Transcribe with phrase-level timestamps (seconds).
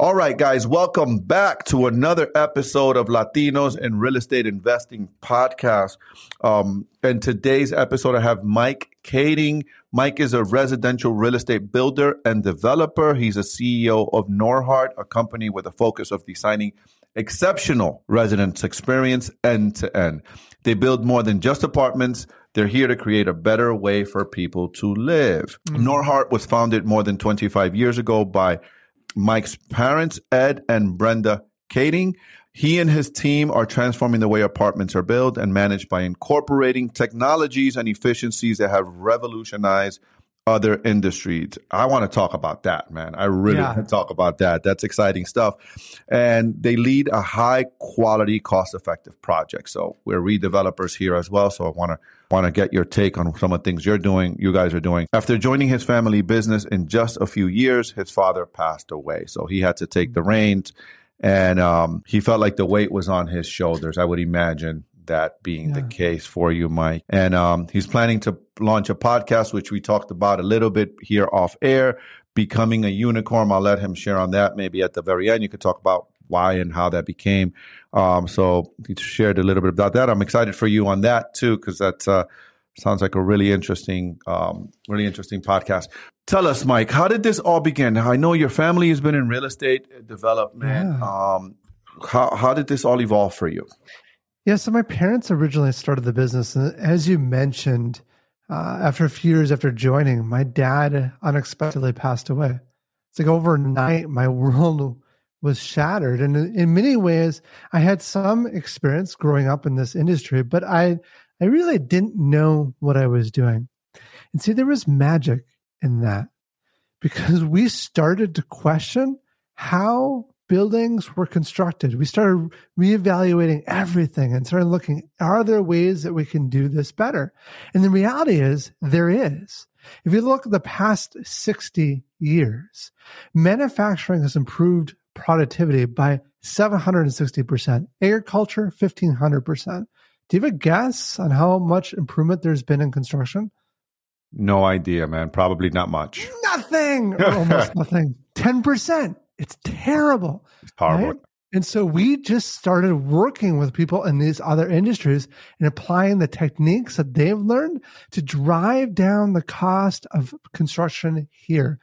[0.00, 5.98] All right, guys, welcome back to another episode of Latinos in Real Estate Investing podcast.
[6.40, 9.66] Um, in today's episode, I have Mike Kaeding.
[9.92, 13.12] Mike is a residential real estate builder and developer.
[13.12, 16.72] He's a CEO of Norhart, a company with a focus of designing
[17.14, 20.22] exceptional residence experience end to end.
[20.62, 22.26] They build more than just apartments.
[22.54, 25.58] They're here to create a better way for people to live.
[25.68, 25.84] Mm-hmm.
[25.84, 28.60] Norhart was founded more than 25 years ago by
[29.14, 32.14] Mike's parents, Ed and Brenda Kaeding.
[32.52, 36.90] He and his team are transforming the way apartments are built and managed by incorporating
[36.90, 40.00] technologies and efficiencies that have revolutionized
[40.46, 41.58] other industries.
[41.70, 43.14] I want to talk about that, man.
[43.14, 43.74] I really yeah.
[43.74, 44.62] want to talk about that.
[44.62, 45.54] That's exciting stuff.
[46.08, 49.68] And they lead a high quality, cost effective project.
[49.68, 51.50] So we're redevelopers here as well.
[51.50, 51.98] So I want to
[52.30, 54.80] want to get your take on some of the things you're doing, you guys are
[54.80, 55.06] doing.
[55.12, 59.24] After joining his family business in just a few years, his father passed away.
[59.26, 60.72] So he had to take the reins
[61.20, 63.98] and um, he felt like the weight was on his shoulders.
[63.98, 65.80] I would imagine that being yeah.
[65.80, 67.04] the case for you, Mike.
[67.08, 70.94] And um, he's planning to launch a podcast, which we talked about a little bit
[71.02, 71.98] here off air,
[72.34, 73.52] becoming a unicorn.
[73.52, 75.42] I'll let him share on that maybe at the very end.
[75.42, 77.52] You could talk about why and how that became.
[77.92, 80.08] Um, so he shared a little bit about that.
[80.08, 82.24] I'm excited for you on that too, because that uh,
[82.78, 85.88] sounds like a really interesting, um, really interesting podcast.
[86.26, 87.96] Tell us, Mike, how did this all begin?
[87.96, 90.98] I know your family has been in real estate development.
[91.00, 91.34] Yeah.
[91.34, 91.56] Um,
[92.08, 93.66] how, how did this all evolve for you?
[94.46, 98.00] Yeah, so my parents originally started the business, and as you mentioned,
[98.48, 102.58] uh, after a few years after joining, my dad unexpectedly passed away.
[103.10, 105.00] It's like overnight, my world
[105.42, 107.40] was shattered, and in, many ways,
[107.72, 110.98] I had some experience growing up in this industry, but I
[111.40, 113.68] I really didn't know what I was doing.
[114.32, 115.44] And see, there was magic
[115.80, 116.28] in that
[117.00, 119.18] because we started to question
[119.54, 121.94] how buildings were constructed.
[121.94, 126.92] We started reevaluating everything and started looking, are there ways that we can do this
[126.92, 127.32] better?
[127.72, 129.66] And the reality is there is.
[130.04, 132.92] If you look at the past 60 years,
[133.32, 139.84] manufacturing has improved productivity by 760%, agriculture 1500%.
[140.28, 143.50] Do you have a guess on how much improvement there's been in construction?
[144.32, 145.30] No idea, man.
[145.30, 146.28] Probably not much.
[146.44, 148.14] Nothing, almost nothing.
[148.36, 149.16] 10%.
[149.38, 150.46] It's terrible.
[150.62, 151.06] It's horrible.
[151.06, 151.16] Right?
[151.52, 155.26] And so we just started working with people in these other industries
[155.58, 157.82] and applying the techniques that they've learned
[158.12, 161.80] to drive down the cost of construction here.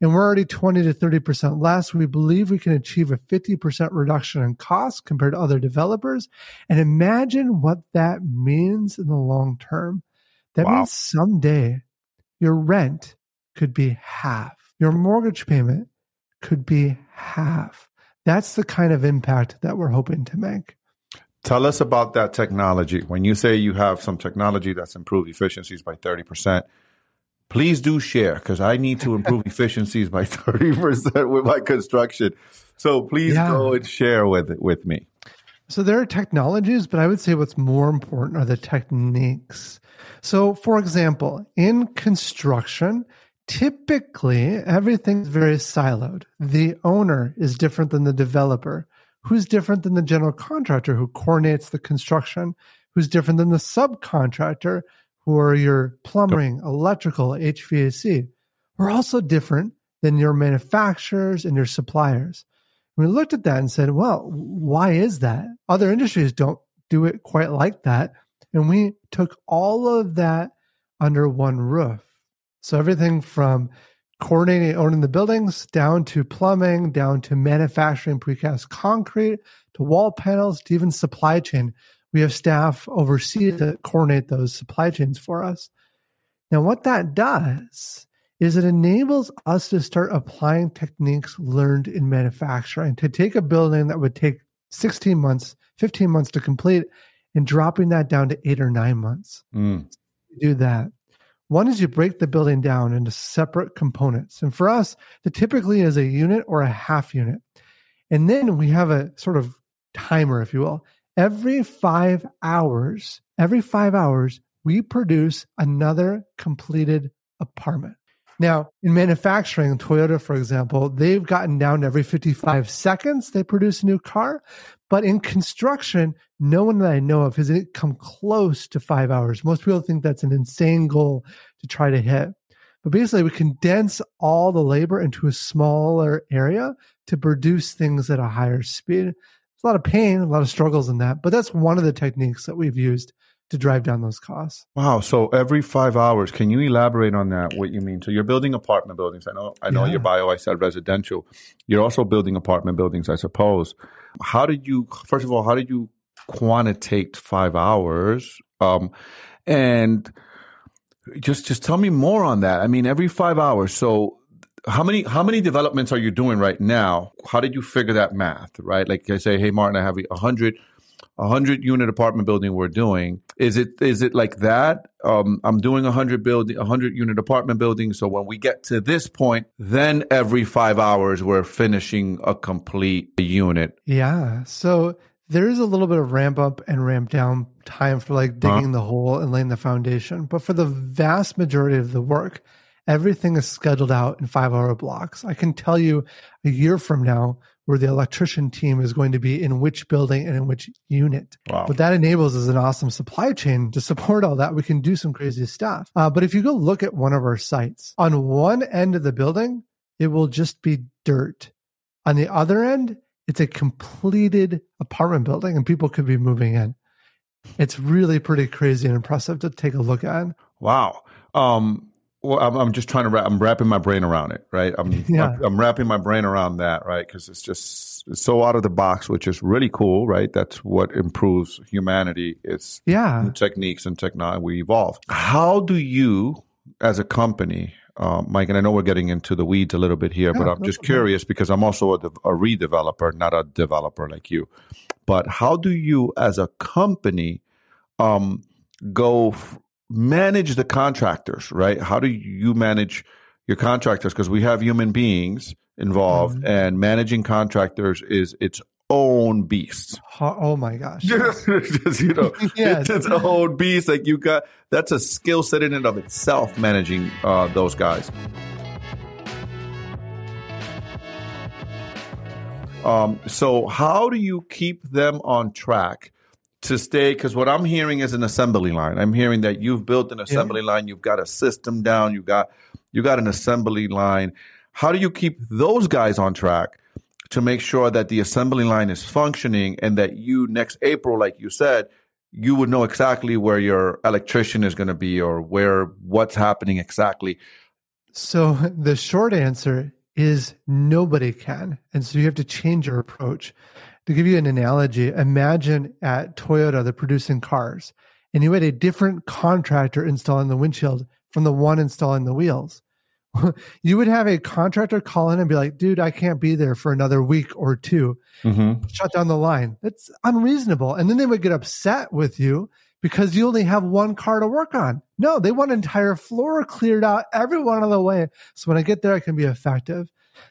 [0.00, 1.94] And we're already 20 to 30% less.
[1.94, 6.28] We believe we can achieve a 50% reduction in costs compared to other developers.
[6.68, 10.02] And imagine what that means in the long term.
[10.54, 10.76] That wow.
[10.76, 11.82] means someday
[12.40, 13.16] your rent
[13.54, 15.88] could be half, your mortgage payment
[16.42, 17.88] could be half.
[18.24, 20.76] That's the kind of impact that we're hoping to make.
[21.44, 23.02] Tell us about that technology.
[23.02, 26.62] When you say you have some technology that's improved efficiencies by 30%,
[27.48, 32.32] please do share because I need to improve efficiencies by 30% with my construction.
[32.76, 33.50] So please yeah.
[33.50, 35.06] go and share with with me.
[35.68, 39.80] So there are technologies, but I would say what's more important are the techniques.
[40.20, 43.04] So for example, in construction,
[43.48, 46.24] typically everything's very siloed.
[46.38, 48.86] The owner is different than the developer,
[49.22, 52.54] who's different than the general contractor who coordinates the construction,
[52.94, 54.82] who's different than the subcontractor
[55.26, 58.28] who are your plumbing, electrical, HVAC.
[58.78, 62.44] We're also different than your manufacturers and your suppliers.
[62.96, 65.46] we looked at that and said, well, why is that?
[65.68, 66.58] Other industries don't
[66.88, 68.12] do it quite like that.
[68.54, 70.52] And we took all of that
[71.00, 72.00] under one roof.
[72.60, 73.70] So everything from
[74.20, 79.40] coordinating owning the buildings down to plumbing, down to manufacturing precast concrete,
[79.74, 81.74] to wall panels, to even supply chain.
[82.12, 85.68] We have staff overseas that coordinate those supply chains for us.
[86.50, 88.06] Now, what that does
[88.38, 93.88] is it enables us to start applying techniques learned in manufacturing to take a building
[93.88, 96.84] that would take 16 months, 15 months to complete
[97.34, 99.42] and dropping that down to eight or nine months.
[99.54, 99.90] Mm.
[100.40, 100.88] Do that.
[101.48, 104.42] One is you break the building down into separate components.
[104.42, 107.40] And for us, the typically is a unit or a half unit.
[108.10, 109.54] And then we have a sort of
[109.94, 110.84] timer, if you will.
[111.16, 117.10] Every five hours, every five hours, we produce another completed
[117.40, 117.94] apartment.
[118.38, 123.82] Now, in manufacturing, Toyota, for example, they've gotten down to every 55 seconds they produce
[123.82, 124.42] a new car.
[124.90, 129.42] But in construction, no one that I know of has come close to five hours.
[129.42, 131.24] Most people think that's an insane goal
[131.60, 132.28] to try to hit.
[132.82, 136.74] But basically, we condense all the labor into a smaller area
[137.06, 139.14] to produce things at a higher speed.
[139.66, 141.22] A lot of pain, a lot of struggles in that.
[141.22, 143.12] But that's one of the techniques that we've used
[143.50, 144.64] to drive down those costs.
[144.76, 145.00] Wow.
[145.00, 147.52] So every five hours, can you elaborate on that?
[147.54, 148.00] What you mean?
[148.00, 149.26] So you're building apartment buildings.
[149.26, 149.54] I know.
[149.60, 149.90] I know yeah.
[149.90, 150.28] your bio.
[150.28, 151.26] I said residential.
[151.66, 153.74] You're also building apartment buildings, I suppose.
[154.22, 154.86] How did you?
[155.08, 155.88] First of all, how did you
[156.28, 158.38] quantitate five hours?
[158.60, 158.92] Um,
[159.48, 160.08] and
[161.18, 162.60] just just tell me more on that.
[162.60, 163.74] I mean, every five hours.
[163.74, 164.18] So
[164.66, 167.12] how many how many developments are you doing right now?
[167.26, 168.58] How did you figure that math?
[168.58, 168.88] Right?
[168.88, 170.56] Like I say, hey Martin, I have a hundred
[171.18, 173.20] a hundred unit apartment building we're doing.
[173.36, 174.86] Is it is it like that?
[175.04, 177.92] Um, I'm doing a hundred building a hundred unit apartment building.
[177.92, 183.18] So when we get to this point, then every five hours we're finishing a complete
[183.18, 183.78] unit.
[183.86, 184.44] Yeah.
[184.44, 184.98] So
[185.28, 188.72] there is a little bit of ramp up and ramp down time for like digging
[188.72, 188.78] huh?
[188.78, 190.24] the hole and laying the foundation.
[190.24, 192.42] But for the vast majority of the work,
[192.86, 195.24] everything is scheduled out in five hour blocks.
[195.24, 196.04] I can tell you
[196.44, 200.26] a year from now, where the electrician team is going to be in which building
[200.26, 201.36] and in which unit.
[201.50, 201.66] Wow.
[201.66, 204.54] What that enables is an awesome supply chain to support all that.
[204.54, 205.90] We can do some crazy stuff.
[205.94, 209.02] Uh, but if you go look at one of our sites, on one end of
[209.02, 209.64] the building,
[209.98, 211.50] it will just be dirt.
[212.06, 212.96] On the other end,
[213.26, 216.76] it's a completed apartment building and people could be moving in.
[217.58, 220.28] It's really pretty crazy and impressive to take a look at.
[220.60, 221.02] Wow.
[221.34, 221.88] Um,
[222.22, 224.74] well, I'm, I'm, just trying to wrap, I'm wrapping my brain around it, right?
[224.76, 225.30] I'm, yeah.
[225.30, 227.06] I'm, I'm wrapping my brain around that, right?
[227.06, 230.32] Because it's just it's so out of the box, which is really cool, right?
[230.32, 232.38] That's what improves humanity.
[232.44, 234.98] It's yeah, techniques and technology we evolve.
[235.08, 236.42] How do you,
[236.80, 239.96] as a company, uh, Mike, and I know we're getting into the weeds a little
[239.96, 243.44] bit here, yeah, but I'm just curious because I'm also a, a redeveloper, not a
[243.44, 244.48] developer like you.
[245.06, 247.40] But how do you, as a company,
[247.98, 248.42] um,
[248.92, 251.80] go f- manage the contractors, right?
[251.80, 253.04] How do you manage
[253.46, 254.12] your contractors?
[254.12, 256.46] Because we have human beings involved, mm-hmm.
[256.46, 260.00] and managing contractors is its own beast.
[260.20, 261.02] Oh my gosh!
[261.02, 262.88] Just, you know, yes.
[262.88, 263.88] it's its own beast.
[263.88, 268.10] Like you got that's a skill set in and of itself managing uh, those guys.
[272.84, 276.12] Um, so how do you keep them on track
[276.62, 278.98] to stay because what i'm hearing is an assembly line.
[278.98, 280.72] I'm hearing that you've built an assembly yeah.
[280.72, 282.48] line you've got a system down you got
[282.92, 284.32] you got an assembly line.
[284.72, 286.78] How do you keep those guys on track
[287.30, 291.36] to make sure that the assembly line is functioning and that you next april like
[291.38, 291.88] you said
[292.32, 296.76] you would know exactly where your electrician is going to be or where what's happening
[296.76, 297.38] exactly?
[298.12, 303.54] So the short answer is nobody can and so you have to change your approach
[304.06, 307.92] to give you an analogy, imagine at Toyota, they're producing cars,
[308.32, 312.82] and you had a different contractor installing the windshield from the one installing the wheels.
[313.82, 316.74] you would have a contractor call in and be like, dude, I can't be there
[316.74, 318.86] for another week or 2 mm-hmm.
[318.88, 319.76] Shut down the line.
[319.82, 320.94] That's unreasonable.
[320.94, 322.70] And then they would get upset with you
[323.02, 325.02] because you only have one car to work on.
[325.18, 328.28] No, they want an entire floor cleared out, every one of the way.
[328.54, 330.10] So when I get there, I can be effective.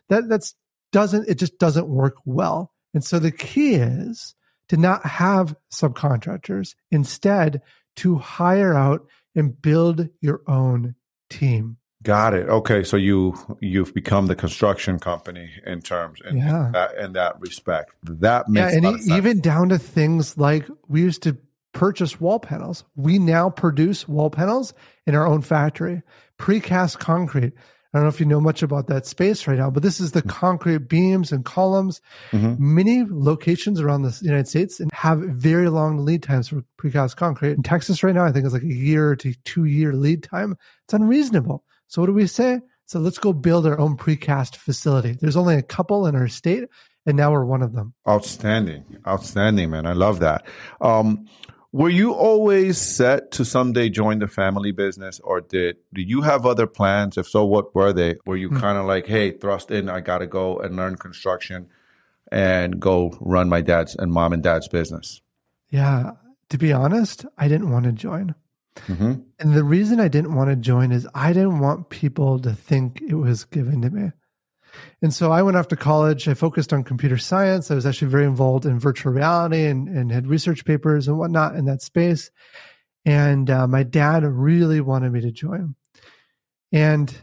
[0.09, 0.55] That that's
[0.91, 2.71] doesn't it just doesn't work well.
[2.95, 4.35] And so the key is
[4.69, 7.61] to not have subcontractors, instead,
[7.97, 10.95] to hire out and build your own
[11.29, 11.77] team.
[12.03, 12.47] Got it.
[12.47, 16.67] Okay, so you you've become the construction company in terms in, yeah.
[16.67, 17.91] in that in that respect.
[18.03, 21.35] That makes yeah, and even down to things like we used to
[21.73, 22.83] purchase wall panels.
[22.95, 24.73] We now produce wall panels
[25.05, 26.01] in our own factory,
[26.39, 27.53] precast concrete.
[27.95, 30.11] I don't know if you know much about that space right now, but this is
[30.11, 32.01] the concrete beams and columns.
[32.31, 32.75] Mm-hmm.
[32.75, 37.53] Many locations around the United States and have very long lead times for precast concrete.
[37.53, 40.57] In Texas right now, I think it's like a year to two year lead time.
[40.83, 41.63] It's unreasonable.
[41.87, 42.59] So what do we say?
[42.85, 45.13] So let's go build our own precast facility.
[45.13, 46.65] There's only a couple in our state,
[47.05, 47.93] and now we're one of them.
[48.09, 49.85] Outstanding, outstanding, man.
[49.85, 50.45] I love that.
[50.81, 51.29] Um,
[51.75, 56.46] were you always set to someday join the family business, or did do you have
[56.46, 57.17] other plans?
[57.17, 58.15] If so, what were they?
[58.25, 58.62] Were you mm-hmm.
[58.62, 61.67] kind of like, hey, thrust in, I got to go and learn construction
[62.32, 65.20] and go run my dad's and mom and dad's business?
[65.70, 66.12] Yeah,
[66.48, 68.36] to be honest, I didn't want to join.
[68.88, 69.13] Mm-hmm.
[69.39, 73.01] And the reason I didn't want to join is I didn't want people to think
[73.01, 74.12] it was given to me.
[75.01, 76.27] And so I went off to college.
[76.27, 77.70] I focused on computer science.
[77.70, 81.55] I was actually very involved in virtual reality and, and had research papers and whatnot
[81.55, 82.32] in that space.
[83.05, 85.75] And uh, my dad really wanted me to join.
[86.72, 87.15] And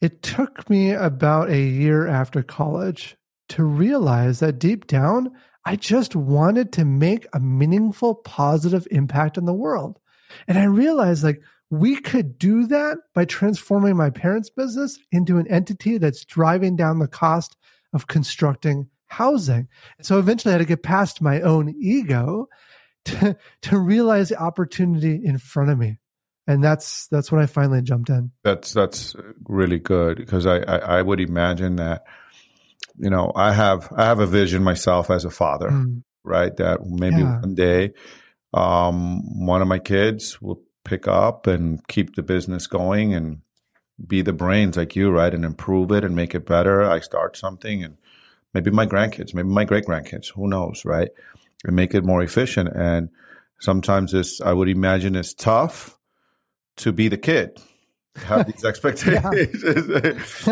[0.00, 3.16] it took me about a year after college
[3.50, 5.30] to realize that deep down,
[5.64, 9.98] I just wanted to make a meaningful, positive impact in the world.
[10.46, 15.46] And I realized like we could do that by transforming my parents' business into an
[15.48, 17.56] entity that's driving down the cost
[17.92, 19.68] of constructing housing.
[20.02, 22.48] So eventually I had to get past my own ego
[23.06, 25.98] to, to realize the opportunity in front of me
[26.48, 28.32] and that's that's when I finally jumped in.
[28.42, 32.04] That's that's really good because I, I, I would imagine that
[32.96, 36.02] you know I have I have a vision myself as a father, mm.
[36.24, 36.56] right?
[36.56, 37.40] That maybe yeah.
[37.40, 37.92] one day
[38.54, 43.42] um, one of my kids will pick up and keep the business going and
[44.06, 45.34] be the brains like you, right?
[45.34, 46.82] And improve it and make it better.
[46.82, 47.96] I start something and
[48.54, 51.10] maybe my grandkids, maybe my great grandkids, who knows, right?
[51.64, 52.70] And make it more efficient.
[52.74, 53.10] And
[53.60, 55.98] sometimes this, I would imagine, is tough
[56.76, 57.60] to be the kid
[58.24, 59.24] have these expectations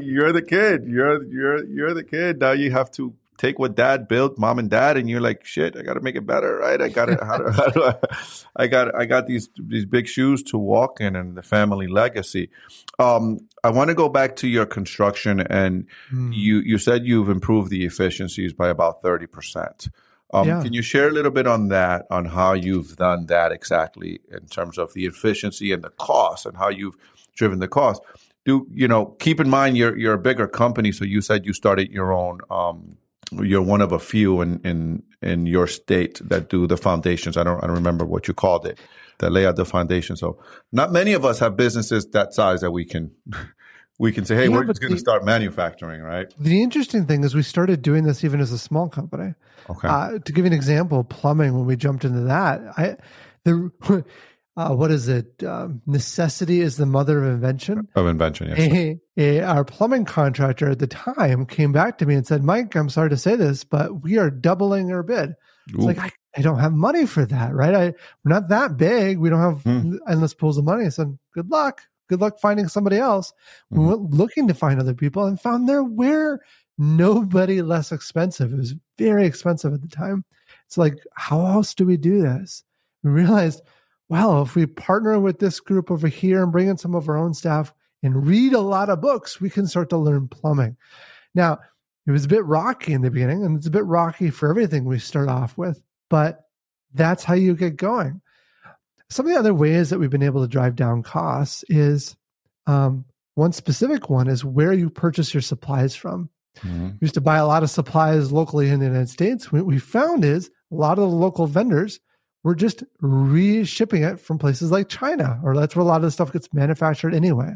[0.00, 4.08] you're the kid you're you're you're the kid now you have to take what dad
[4.08, 6.88] built mom and dad and you're like shit i gotta make it better right i
[6.88, 7.94] gotta how do, how do I,
[8.56, 12.50] I got i got these these big shoes to walk in and the family legacy
[12.98, 16.34] um i want to go back to your construction and mm.
[16.34, 19.88] you you said you've improved the efficiencies by about 30 percent
[20.32, 20.62] um, yeah.
[20.62, 24.46] Can you share a little bit on that, on how you've done that exactly in
[24.46, 26.96] terms of the efficiency and the cost, and how you've
[27.34, 28.02] driven the cost?
[28.44, 29.06] Do you know?
[29.18, 32.40] Keep in mind you're you're a bigger company, so you said you started your own.
[32.50, 32.96] Um,
[33.32, 37.36] you're one of a few in in in your state that do the foundations.
[37.36, 38.78] I don't I don't remember what you called it
[39.18, 40.16] that lay out the foundation.
[40.16, 40.38] So
[40.72, 43.10] not many of us have businesses that size that we can
[43.98, 46.32] we can say, hey, yeah, we're just going to start manufacturing, right?
[46.38, 49.34] The interesting thing is we started doing this even as a small company.
[49.70, 49.88] Okay.
[49.88, 52.96] Uh, to give you an example, plumbing, when we jumped into that, I,
[53.44, 54.04] the,
[54.56, 55.42] uh, what is it?
[55.44, 57.88] Um, necessity is the mother of invention.
[57.94, 58.58] Of invention, yes.
[58.58, 62.74] A, a, our plumbing contractor at the time came back to me and said, Mike,
[62.74, 65.34] I'm sorry to say this, but we are doubling our bid.
[65.68, 67.74] It's like, I, I, don't have money for that, right?
[67.74, 67.84] I,
[68.24, 69.18] we're not that big.
[69.18, 69.96] We don't have hmm.
[70.08, 70.86] endless pools of money.
[70.86, 73.32] I said, good luck good luck finding somebody else.
[73.72, 73.82] Mm-hmm.
[73.82, 76.40] We went looking to find other people and found there were
[76.78, 78.52] nobody less expensive.
[78.52, 80.24] It was very expensive at the time.
[80.66, 82.64] It's like, how else do we do this?
[83.02, 83.62] We realized,
[84.08, 87.16] well, if we partner with this group over here and bring in some of our
[87.16, 87.72] own staff
[88.02, 90.76] and read a lot of books, we can start to learn plumbing.
[91.34, 91.58] Now,
[92.06, 94.84] it was a bit rocky in the beginning, and it's a bit rocky for everything
[94.84, 96.42] we start off with, but
[96.94, 98.20] that's how you get going.
[99.10, 102.16] Some of the other ways that we've been able to drive down costs is
[102.66, 106.30] um, one specific one is where you purchase your supplies from.
[106.58, 106.86] Mm-hmm.
[106.86, 109.52] We used to buy a lot of supplies locally in the United States.
[109.52, 112.00] What we found is a lot of the local vendors
[112.46, 116.12] were just reshipping it from places like China, or that's where a lot of the
[116.12, 117.50] stuff gets manufactured anyway.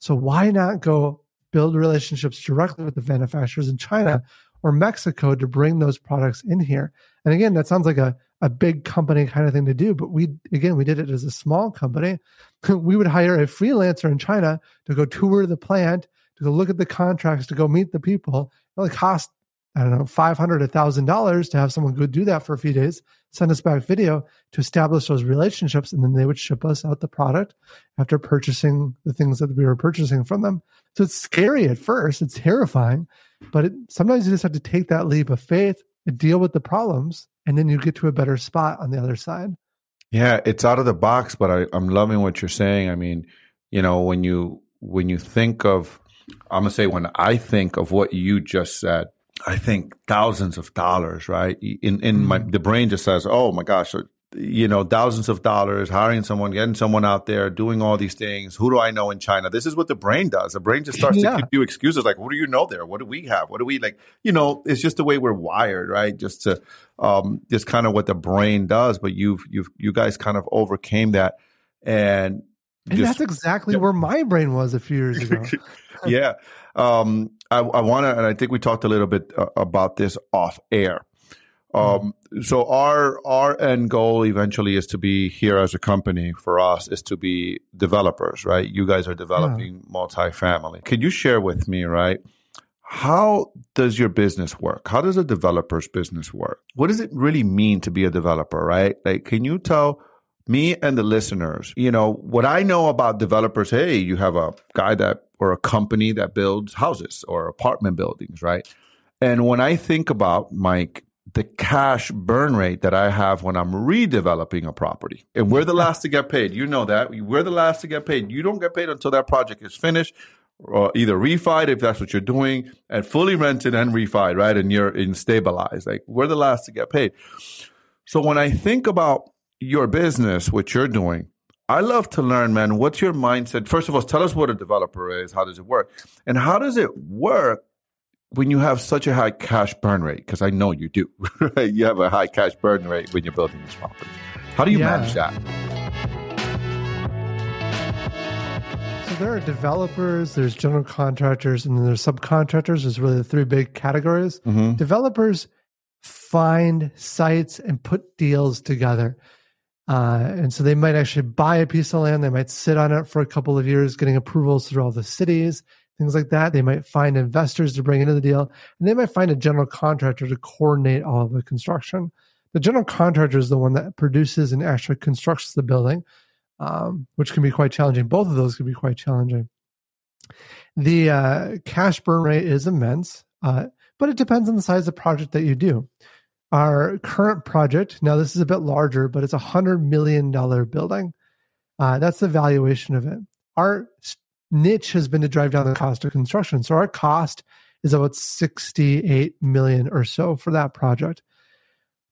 [0.00, 1.20] So why not go
[1.52, 4.24] build relationships directly with the manufacturers in China
[4.64, 6.92] or Mexico to bring those products in here?
[7.24, 9.94] And again, that sounds like a a big company kind of thing to do.
[9.94, 12.18] But we, again, we did it as a small company.
[12.68, 16.68] we would hire a freelancer in China to go tour the plant, to go look
[16.68, 18.50] at the contracts, to go meet the people.
[18.76, 19.30] It only cost,
[19.76, 22.54] I don't know, five hundred, a thousand dollars to have someone go do that for
[22.54, 23.02] a few days,
[23.32, 27.00] send us back video to establish those relationships, and then they would ship us out
[27.00, 27.54] the product
[27.98, 30.62] after purchasing the things that we were purchasing from them.
[30.96, 33.08] So it's scary at first, it's terrifying,
[33.52, 36.52] but it, sometimes you just have to take that leap of faith and deal with
[36.52, 39.54] the problems and then you get to a better spot on the other side.
[40.10, 42.88] Yeah, it's out of the box, but I, I'm loving what you're saying.
[42.88, 43.26] I mean,
[43.70, 46.00] you know, when you when you think of,
[46.50, 49.08] I'm gonna say when I think of what you just said,
[49.46, 51.58] I think thousands of dollars, right?
[51.60, 52.24] In in mm-hmm.
[52.24, 53.94] my the brain just says, oh my gosh,
[54.36, 58.56] you know, thousands of dollars, hiring someone, getting someone out there, doing all these things.
[58.56, 59.50] Who do I know in China?
[59.50, 60.52] This is what the brain does.
[60.52, 61.36] The brain just starts yeah.
[61.36, 62.84] to give you excuses like, what do you know there?
[62.84, 63.48] What do we have?
[63.50, 63.98] What do we like?
[64.22, 66.16] You know, it's just the way we're wired, right?
[66.16, 66.60] Just to,
[66.98, 68.98] um, just kind of what the brain does.
[68.98, 71.34] But you've, you've, you guys kind of overcame that.
[71.82, 72.42] And,
[72.90, 73.80] and just, that's exactly yeah.
[73.80, 75.44] where my brain was a few years ago.
[76.06, 76.34] yeah.
[76.76, 79.96] Um, I, I want to, and I think we talked a little bit uh, about
[79.96, 81.04] this off air.
[81.74, 86.60] Um, so our our end goal eventually is to be here as a company for
[86.60, 88.68] us is to be developers, right?
[88.68, 89.92] You guys are developing yeah.
[89.92, 90.84] multifamily.
[90.84, 92.20] Could you share with me, right?
[92.82, 94.86] How does your business work?
[94.86, 96.60] How does a developer's business work?
[96.76, 98.94] What does it really mean to be a developer, right?
[99.04, 100.00] Like, can you tell
[100.46, 104.52] me and the listeners, you know, what I know about developers, hey, you have a
[104.74, 108.66] guy that or a company that builds houses or apartment buildings, right?
[109.20, 113.72] And when I think about Mike, the cash burn rate that I have when I'm
[113.72, 116.52] redeveloping a property, and we're the last to get paid.
[116.52, 118.30] You know that we're the last to get paid.
[118.30, 120.14] You don't get paid until that project is finished,
[120.58, 124.56] or either refied if that's what you're doing, and fully rented and refied, right?
[124.56, 125.86] And you're in stabilized.
[125.86, 127.12] Like we're the last to get paid.
[128.04, 129.30] So when I think about
[129.64, 131.28] your business, what you're doing,
[131.68, 132.76] I love to learn, man.
[132.76, 133.66] What's your mindset?
[133.68, 135.32] First of all, tell us what a developer is.
[135.32, 135.90] How does it work?
[136.26, 137.64] And how does it work
[138.30, 140.18] when you have such a high cash burn rate?
[140.18, 141.08] Because I know you do.
[141.56, 141.72] Right?
[141.72, 144.08] You have a high cash burn rate when you're building these properties.
[144.56, 144.90] How do you Yeah.
[144.98, 145.32] manage that?
[149.08, 152.82] So there are developers, there's general contractors, and then there's subcontractors.
[152.82, 154.40] There's really the three big categories.
[154.40, 154.74] Mm-hmm.
[154.74, 155.46] Developers
[156.02, 159.16] find sites and put deals together.
[159.86, 162.24] Uh, and so they might actually buy a piece of land.
[162.24, 165.02] They might sit on it for a couple of years, getting approvals through all the
[165.02, 165.62] cities,
[165.98, 166.52] things like that.
[166.52, 169.66] They might find investors to bring into the deal, and they might find a general
[169.66, 172.10] contractor to coordinate all of the construction.
[172.54, 176.04] The general contractor is the one that produces and actually constructs the building,
[176.60, 178.06] um, which can be quite challenging.
[178.06, 179.48] Both of those can be quite challenging.
[180.76, 183.66] The uh, cash burn rate is immense, uh,
[183.98, 185.88] but it depends on the size of the project that you do.
[186.54, 191.12] Our current project, now this is a bit larger, but it's a $100 million building.
[191.80, 193.18] Uh, that's the valuation of it.
[193.56, 193.88] Our
[194.52, 196.62] niche has been to drive down the cost of construction.
[196.62, 197.42] So our cost
[197.82, 201.22] is about 68 million or so for that project.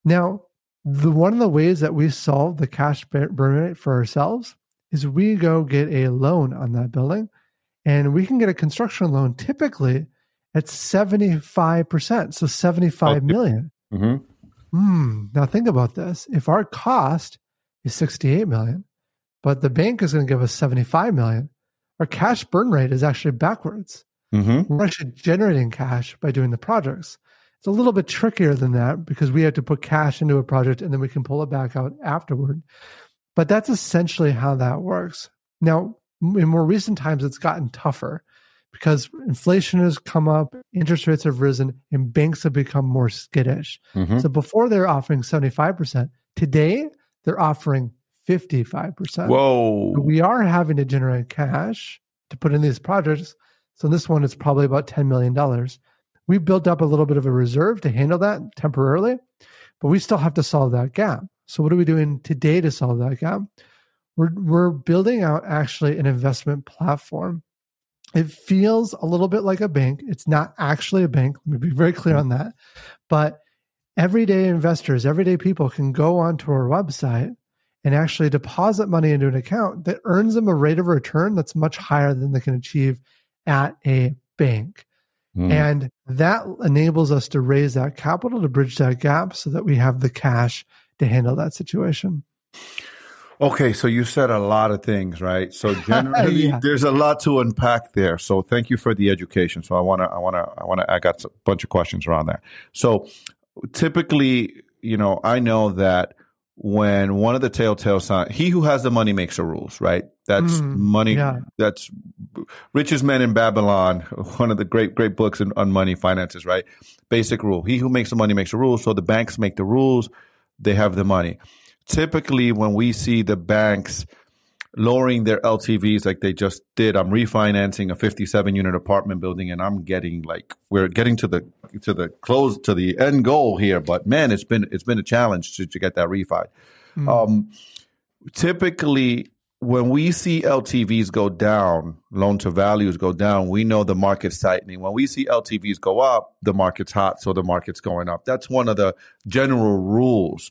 [0.04, 0.42] Now,
[0.84, 4.56] the one of the ways that we solve the cash burn rate for ourselves
[4.90, 7.28] is we go get a loan on that building
[7.84, 10.06] and we can get a construction loan typically
[10.52, 12.34] at 75%.
[12.34, 13.24] So seventy-five Okay.
[13.26, 13.70] million.
[13.94, 14.24] Mm-hmm.
[14.72, 15.26] Hmm.
[15.34, 16.26] Now think about this.
[16.30, 17.38] If our cost
[17.84, 18.84] is 68 million,
[19.42, 21.50] but the bank is going to give us 75 million,
[22.00, 24.04] our cash burn rate is actually backwards.
[24.34, 24.74] Mm-hmm.
[24.74, 27.18] We're actually generating cash by doing the projects.
[27.58, 30.42] It's a little bit trickier than that because we have to put cash into a
[30.42, 32.62] project and then we can pull it back out afterward.
[33.36, 35.30] But that's essentially how that works.
[35.60, 38.24] Now, in more recent times, it's gotten tougher
[38.72, 43.80] because inflation has come up, interest rates have risen, and banks have become more skittish.
[43.94, 44.18] Mm-hmm.
[44.18, 46.88] So before they're offering 75%, today
[47.24, 47.92] they're offering
[48.28, 49.28] 55%.
[49.28, 49.94] Whoa.
[49.98, 53.34] We are having to generate cash to put in these projects.
[53.74, 55.68] So this one is probably about $10 million.
[56.26, 59.18] We built up a little bit of a reserve to handle that temporarily,
[59.80, 61.24] but we still have to solve that gap.
[61.46, 63.42] So what are we doing today to solve that gap?
[64.16, 67.42] We're, we're building out actually an investment platform.
[68.14, 70.02] It feels a little bit like a bank.
[70.06, 71.36] It's not actually a bank.
[71.46, 72.52] Let me be very clear on that.
[73.08, 73.40] But
[73.96, 77.34] everyday investors, everyday people can go onto our website
[77.84, 81.54] and actually deposit money into an account that earns them a rate of return that's
[81.54, 83.00] much higher than they can achieve
[83.46, 84.86] at a bank.
[85.36, 85.50] Mm.
[85.50, 89.76] And that enables us to raise that capital to bridge that gap so that we
[89.76, 90.64] have the cash
[90.98, 92.22] to handle that situation.
[93.42, 95.52] Okay, so you said a lot of things, right?
[95.52, 96.60] So generally, Yeah.
[96.62, 98.16] there's a lot to unpack there.
[98.16, 99.62] So thank you for the education.
[99.64, 100.84] So I wanna, I wanna, I wanna.
[100.88, 102.40] I got a bunch of questions around that.
[102.72, 103.08] So
[103.72, 106.14] typically, you know, I know that
[106.56, 110.04] when one of the telltale signs, he who has the money makes the rules, right?
[110.28, 111.14] That's Mm, money.
[111.14, 111.40] yeah.
[111.58, 111.90] That's
[112.74, 114.00] richest men in Babylon.
[114.36, 116.64] One of the great, great books in, on money finances, right?
[117.08, 118.84] Basic rule: he who makes the money makes the rules.
[118.84, 120.08] So the banks make the rules;
[120.60, 121.38] they have the money.
[121.86, 124.06] Typically, when we see the banks
[124.76, 126.96] lowering their LTVs like they just did.
[126.96, 131.46] I'm refinancing a 57 unit apartment building and I'm getting like we're getting to the
[131.82, 135.02] to the close to the end goal here, but man, it's been it's been a
[135.02, 136.46] challenge to, to get that refi.
[136.96, 137.08] Mm.
[137.08, 137.50] Um,
[138.32, 143.94] typically when we see LTVs go down, loan to values go down, we know the
[143.94, 144.80] market's tightening.
[144.80, 148.24] When we see LTVs go up, the market's hot, so the market's going up.
[148.24, 148.96] That's one of the
[149.28, 150.50] general rules.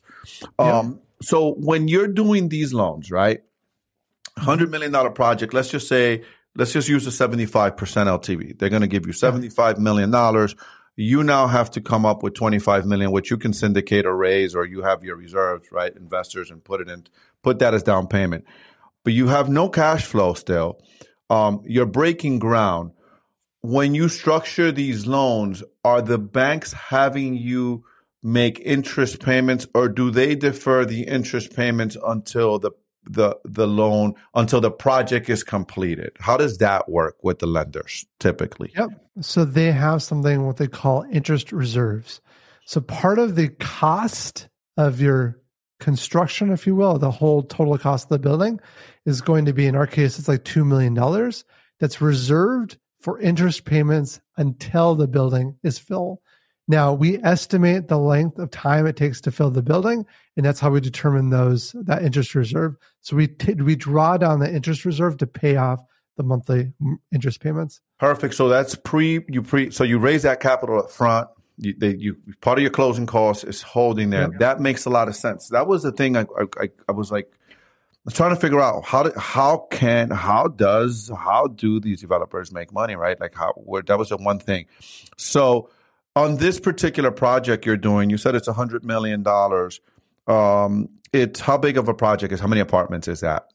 [0.58, 0.78] Yeah.
[0.78, 3.40] Um, so when you're doing these loans, right?
[4.38, 5.54] hundred million dollar project.
[5.54, 6.22] Let's just say,
[6.56, 8.58] let's just use a seventy five percent LTV.
[8.58, 10.54] They're going to give you seventy five million dollars.
[10.96, 14.16] You now have to come up with twenty five million, which you can syndicate or
[14.16, 15.94] raise, or you have your reserves, right?
[15.94, 17.04] Investors, and put it in,
[17.42, 18.44] put that as down payment.
[19.04, 20.80] But you have no cash flow still.
[21.28, 22.92] Um, you're breaking ground.
[23.62, 27.84] When you structure these loans, are the banks having you
[28.22, 32.72] make interest payments, or do they defer the interest payments until the
[33.04, 36.12] the the loan until the project is completed.
[36.20, 38.72] How does that work with the lenders typically?
[38.76, 38.90] Yep.
[39.20, 42.20] So they have something what they call interest reserves.
[42.64, 45.40] So part of the cost of your
[45.80, 48.60] construction, if you will, the whole total cost of the building
[49.04, 50.94] is going to be, in our case, it's like $2 million
[51.80, 56.18] that's reserved for interest payments until the building is filled.
[56.68, 60.60] Now we estimate the length of time it takes to fill the building, and that's
[60.60, 62.76] how we determine those that interest reserve.
[63.00, 65.80] So we t- we draw down the interest reserve to pay off
[66.16, 67.80] the monthly mm, interest payments.
[67.98, 68.34] Perfect.
[68.34, 71.28] So that's pre you pre so you raise that capital up front.
[71.58, 74.22] You, they, you part of your closing costs is holding there.
[74.22, 74.38] Yep.
[74.38, 75.48] That makes a lot of sense.
[75.48, 76.26] That was the thing I
[76.60, 77.54] I, I was like I
[78.06, 82.52] was trying to figure out how do, how can how does how do these developers
[82.52, 84.66] make money right like how where that was the one thing.
[85.16, 85.68] So
[86.14, 89.80] on this particular project you're doing, you said it's a hundred million dollars.
[90.26, 92.40] Um, it's how big of a project is?
[92.40, 93.48] How many apartments is that?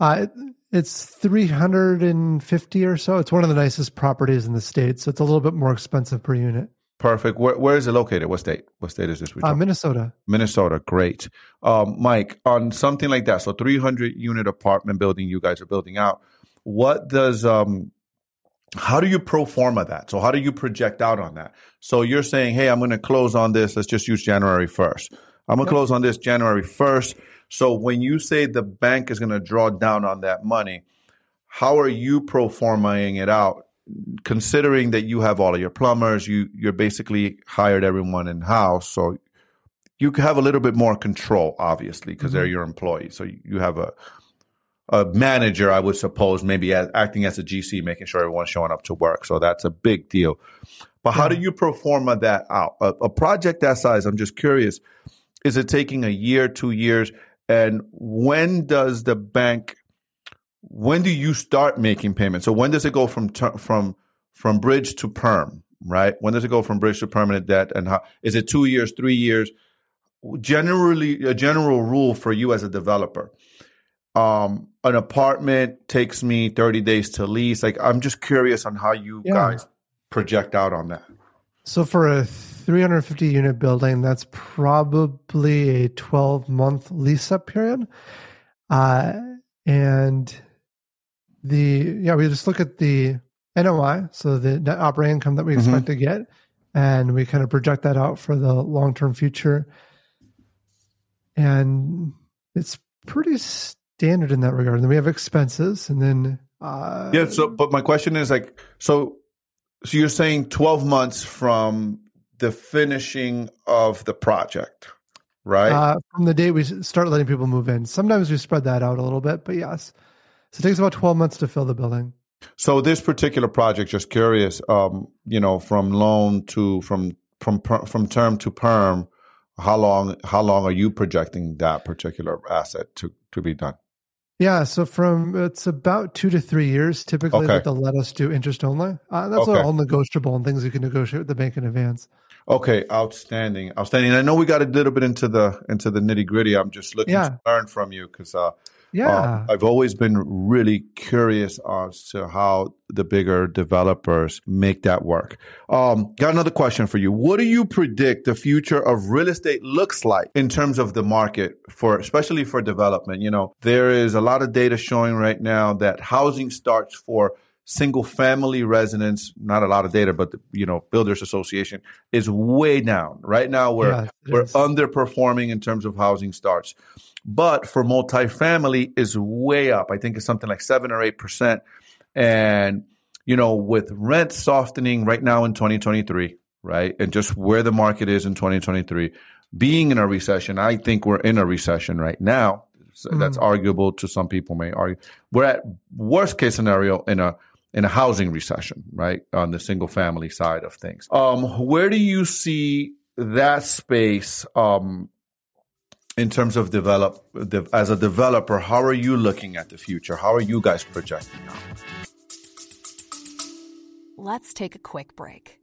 [0.00, 0.26] Uh,
[0.70, 3.18] it's 350 or so.
[3.18, 5.72] It's one of the nicest properties in the state, so it's a little bit more
[5.72, 6.68] expensive per unit.
[6.98, 7.38] Perfect.
[7.38, 8.28] Where, where is it located?
[8.28, 8.64] What state?
[8.80, 9.32] What state is this?
[9.42, 10.12] Uh, Minnesota.
[10.26, 10.80] Minnesota.
[10.84, 11.28] Great.
[11.62, 15.96] Um, Mike, on something like that, so 300 unit apartment building you guys are building
[15.96, 16.20] out.
[16.64, 17.92] What does um,
[18.76, 20.10] how do you pro forma that?
[20.10, 21.54] So how do you project out on that?
[21.80, 23.76] So you're saying, hey, I'm going to close on this.
[23.76, 25.14] Let's just use January 1st.
[25.48, 25.76] I'm going to yep.
[25.76, 27.14] close on this January 1st.
[27.48, 30.82] So when you say the bank is going to draw down on that money,
[31.46, 33.66] how are you pro formaing it out?
[34.24, 38.86] Considering that you have all of your plumbers, you you're basically hired everyone in house,
[38.86, 39.16] so
[39.98, 42.36] you have a little bit more control, obviously, because mm-hmm.
[42.36, 43.16] they're your employees.
[43.16, 43.94] So you have a
[44.90, 48.72] a manager, I would suppose, maybe as, acting as a GC, making sure everyone's showing
[48.72, 49.24] up to work.
[49.26, 50.38] So that's a big deal.
[51.02, 52.76] But how do you perform that out?
[52.80, 54.80] A, a, project that size, I'm just curious,
[55.44, 57.12] is it taking a year, two years?
[57.48, 59.76] And when does the bank,
[60.62, 62.44] when do you start making payments?
[62.44, 63.94] So when does it go from, from,
[64.32, 66.14] from bridge to perm, right?
[66.20, 67.72] When does it go from bridge to permanent debt?
[67.74, 69.50] And how, is it two years, three years?
[70.40, 73.32] Generally, a general rule for you as a developer
[74.18, 77.62] um, an apartment takes me 30 days to lease.
[77.62, 79.34] Like, I'm just curious on how you yeah.
[79.34, 79.66] guys
[80.10, 81.02] project out on that.
[81.64, 87.86] So, for a 350 unit building, that's probably a 12 month lease up period.
[88.70, 89.12] Uh,
[89.66, 90.34] and
[91.44, 93.20] the, yeah, we just look at the
[93.54, 95.60] NOI, so the net operating income that we mm-hmm.
[95.60, 96.22] expect to get,
[96.74, 99.66] and we kind of project that out for the long term future.
[101.36, 102.14] And
[102.54, 103.38] it's pretty
[103.98, 104.76] standard in that regard.
[104.76, 107.26] And then we have expenses, and then uh, yeah.
[107.26, 109.16] So, but my question is like, so,
[109.84, 112.00] so you're saying 12 months from
[112.38, 114.88] the finishing of the project,
[115.44, 115.72] right?
[115.72, 117.86] Uh, from the day we start letting people move in.
[117.86, 119.92] Sometimes we spread that out a little bit, but yes.
[120.52, 122.12] So it takes about 12 months to fill the building.
[122.56, 128.06] So this particular project, just curious, um, you know, from loan to from from from
[128.06, 129.08] term to perm,
[129.58, 133.74] how long how long are you projecting that particular asset to to be done?
[134.38, 137.54] Yeah, so from it's about two to three years typically okay.
[137.54, 138.96] that they'll let us do interest only.
[139.10, 139.60] Uh, that's okay.
[139.60, 142.08] all negotiable and things you can negotiate with the bank in advance.
[142.48, 144.12] Okay, outstanding, outstanding.
[144.12, 146.56] I know we got a little bit into the into the nitty gritty.
[146.56, 147.30] I'm just looking yeah.
[147.30, 148.52] to learn from you because uh,
[148.92, 149.08] yeah.
[149.08, 155.36] Uh, I've always been really curious as to how the bigger developers make that work.
[155.68, 157.12] Um, got another question for you.
[157.12, 161.02] What do you predict the future of real estate looks like in terms of the
[161.02, 163.22] market for, especially for development?
[163.22, 167.34] You know, there is a lot of data showing right now that housing starts for
[167.70, 172.28] single family residents, not a lot of data, but the, you know, builders association is
[172.30, 173.18] way down.
[173.20, 174.54] Right now we're yeah, we're is.
[174.54, 176.74] underperforming in terms of housing starts.
[177.26, 179.90] But for multifamily is way up.
[179.90, 181.60] I think it's something like 7 or 8%.
[182.14, 182.84] And
[183.26, 186.96] you know, with rent softening right now in 2023, right?
[186.98, 189.12] And just where the market is in 2023,
[189.58, 192.64] being in a recession, I think we're in a recession right now.
[192.94, 193.18] So mm-hmm.
[193.18, 194.96] That's arguable to some people may argue.
[195.30, 195.62] We're at
[195.94, 197.36] worst case scenario in a
[197.78, 199.20] in a housing recession, right?
[199.32, 201.06] On the single family side of things.
[201.12, 205.10] Um, where do you see that space um,
[206.16, 207.24] in terms of develop
[207.72, 208.58] as a developer?
[208.58, 210.16] How are you looking at the future?
[210.16, 211.56] How are you guys projecting out?
[214.16, 215.60] Let's take a quick break.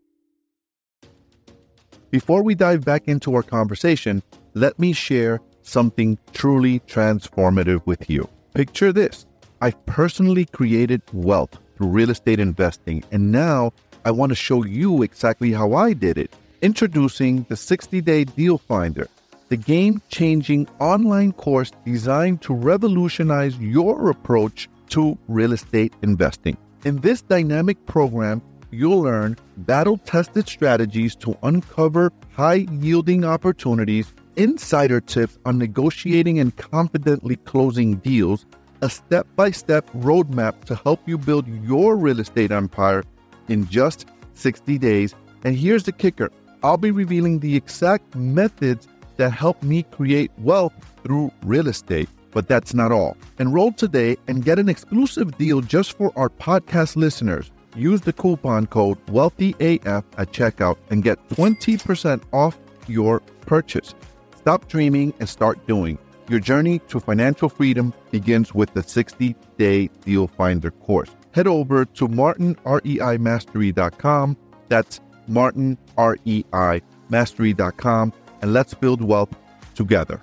[2.12, 4.24] Before we dive back into our conversation,
[4.54, 8.30] let me share something truly transformative with you.
[8.54, 9.26] Picture this
[9.60, 13.04] I've personally created wealth through real estate investing.
[13.12, 13.74] And now
[14.06, 16.36] I want to show you exactly how I did it.
[16.62, 19.08] Introducing the 60 Day Deal Finder,
[19.50, 26.58] the game changing online course designed to revolutionize your approach to real estate investing.
[26.84, 35.00] In this dynamic program, you'll learn battle tested strategies to uncover high yielding opportunities, insider
[35.00, 38.46] tips on negotiating and confidently closing deals,
[38.86, 43.04] a step by step roadmap to help you build your real estate empire
[43.48, 45.16] in just 60 days.
[45.44, 46.30] And here's the kicker
[46.62, 52.10] I'll be revealing the exact methods that help me create wealth through real estate.
[52.30, 53.18] But that's not all.
[53.40, 57.50] Enroll today and get an exclusive deal just for our podcast listeners.
[57.76, 63.96] Use the coupon code WealthyAF at checkout and get 20% off your purchase.
[64.38, 65.98] Stop dreaming and start doing.
[66.28, 71.16] Your journey to financial freedom begins with the 60 day deal finder course.
[71.32, 74.38] Head over to martinreimastery.com.
[74.68, 79.36] That's martinreimastery.com and let's build wealth
[79.76, 80.20] together.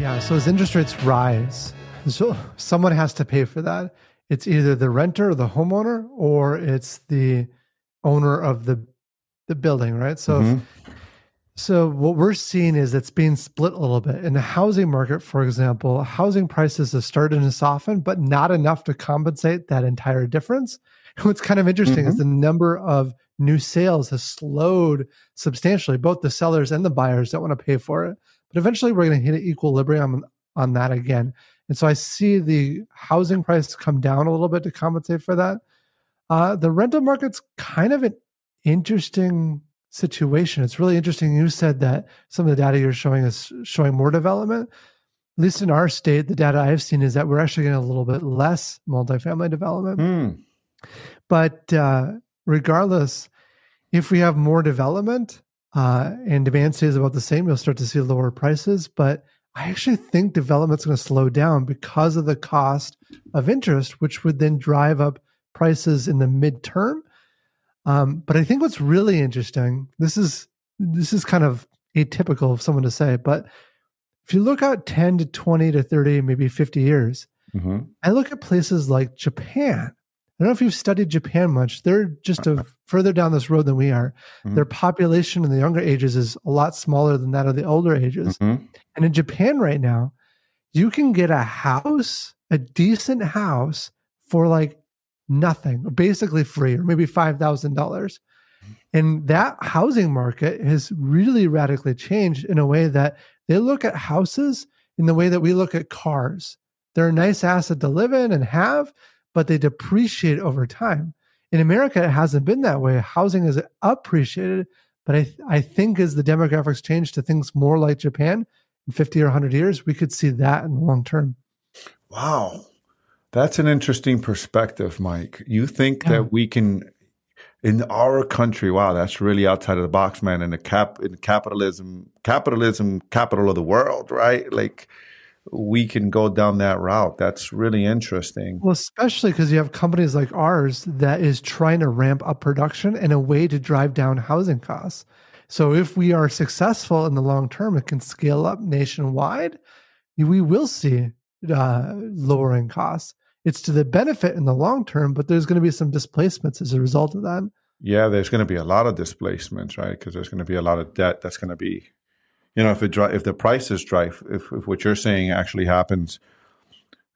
[0.00, 0.18] Yeah.
[0.18, 1.72] So as interest rates rise,
[2.06, 3.94] so someone has to pay for that.
[4.30, 7.46] It's either the renter or the homeowner, or it's the
[8.02, 8.86] owner of the
[9.46, 10.18] the building, right?
[10.18, 10.58] So, mm-hmm.
[10.58, 10.94] if,
[11.56, 15.22] so what we're seeing is it's being split a little bit in the housing market.
[15.22, 20.26] For example, housing prices have started to soften, but not enough to compensate that entire
[20.26, 20.78] difference.
[21.22, 22.08] What's kind of interesting mm-hmm.
[22.08, 25.96] is the number of new sales has slowed substantially.
[25.96, 28.16] Both the sellers and the buyers don't want to pay for it.
[28.48, 30.24] But eventually we're going to hit an equilibrium
[30.56, 31.34] on that again.
[31.68, 35.34] And so I see the housing price come down a little bit to compensate for
[35.34, 35.58] that.
[36.28, 38.14] Uh, the rental market's kind of an
[38.64, 40.64] interesting situation.
[40.64, 41.36] It's really interesting.
[41.36, 44.68] You said that some of the data you're showing is showing more development.
[45.38, 47.80] At least in our state, the data I've seen is that we're actually getting a
[47.80, 50.00] little bit less multifamily development.
[50.00, 50.42] Mm.
[51.28, 52.12] But uh,
[52.46, 53.28] regardless,
[53.92, 55.42] if we have more development,
[55.74, 58.86] uh, and demand stays about the same, you'll start to see lower prices.
[58.88, 62.96] But I actually think development's going to slow down because of the cost
[63.34, 65.20] of interest, which would then drive up
[65.54, 67.00] prices in the midterm.
[67.86, 72.62] Um, but I think what's really interesting, this is this is kind of atypical of
[72.62, 73.46] someone to say, but
[74.26, 77.80] if you look out 10 to 20 to 30, maybe 50 years, mm-hmm.
[78.02, 79.94] I look at places like Japan
[80.38, 81.84] I don't know if you've studied Japan much.
[81.84, 84.14] They're just a further down this road than we are.
[84.44, 84.56] Mm-hmm.
[84.56, 87.94] Their population in the younger ages is a lot smaller than that of the older
[87.94, 88.36] ages.
[88.38, 88.64] Mm-hmm.
[88.96, 90.12] And in Japan right now,
[90.72, 93.92] you can get a house, a decent house
[94.28, 94.76] for like
[95.28, 98.18] nothing, basically free, or maybe $5,000.
[98.92, 103.16] And that housing market has really radically changed in a way that
[103.46, 104.66] they look at houses
[104.98, 106.58] in the way that we look at cars.
[106.94, 108.92] They're a nice asset to live in and have,
[109.34, 111.12] but they depreciate over time.
[111.52, 112.98] In America, it hasn't been that way.
[112.98, 114.66] Housing is appreciated,
[115.04, 118.46] but I, I think as the demographics change to things more like Japan
[118.86, 121.36] in 50 or 100 years, we could see that in the long term.
[122.08, 122.64] Wow.
[123.32, 125.42] That's an interesting perspective, Mike.
[125.46, 126.10] You think yeah.
[126.12, 126.84] that we can
[127.64, 130.42] in our country, wow, that's really outside of the box, man.
[130.42, 134.52] In the cap in capitalism, capitalism, capital of the world, right?
[134.52, 134.86] Like
[135.52, 137.18] we can go down that route.
[137.18, 138.60] That's really interesting.
[138.62, 142.96] Well, especially because you have companies like ours that is trying to ramp up production
[142.96, 145.04] in a way to drive down housing costs.
[145.48, 149.58] So if we are successful in the long term, it can scale up nationwide.
[150.16, 151.10] We will see
[151.52, 153.14] uh, lowering costs.
[153.44, 156.62] It's to the benefit in the long term, but there's going to be some displacements
[156.62, 157.48] as a result of that.
[157.80, 159.98] Yeah, there's going to be a lot of displacements, right?
[159.98, 161.84] Because there's going to be a lot of debt that's going to be
[162.54, 166.20] you know, if it if the prices drive, if, if what you're saying actually happens,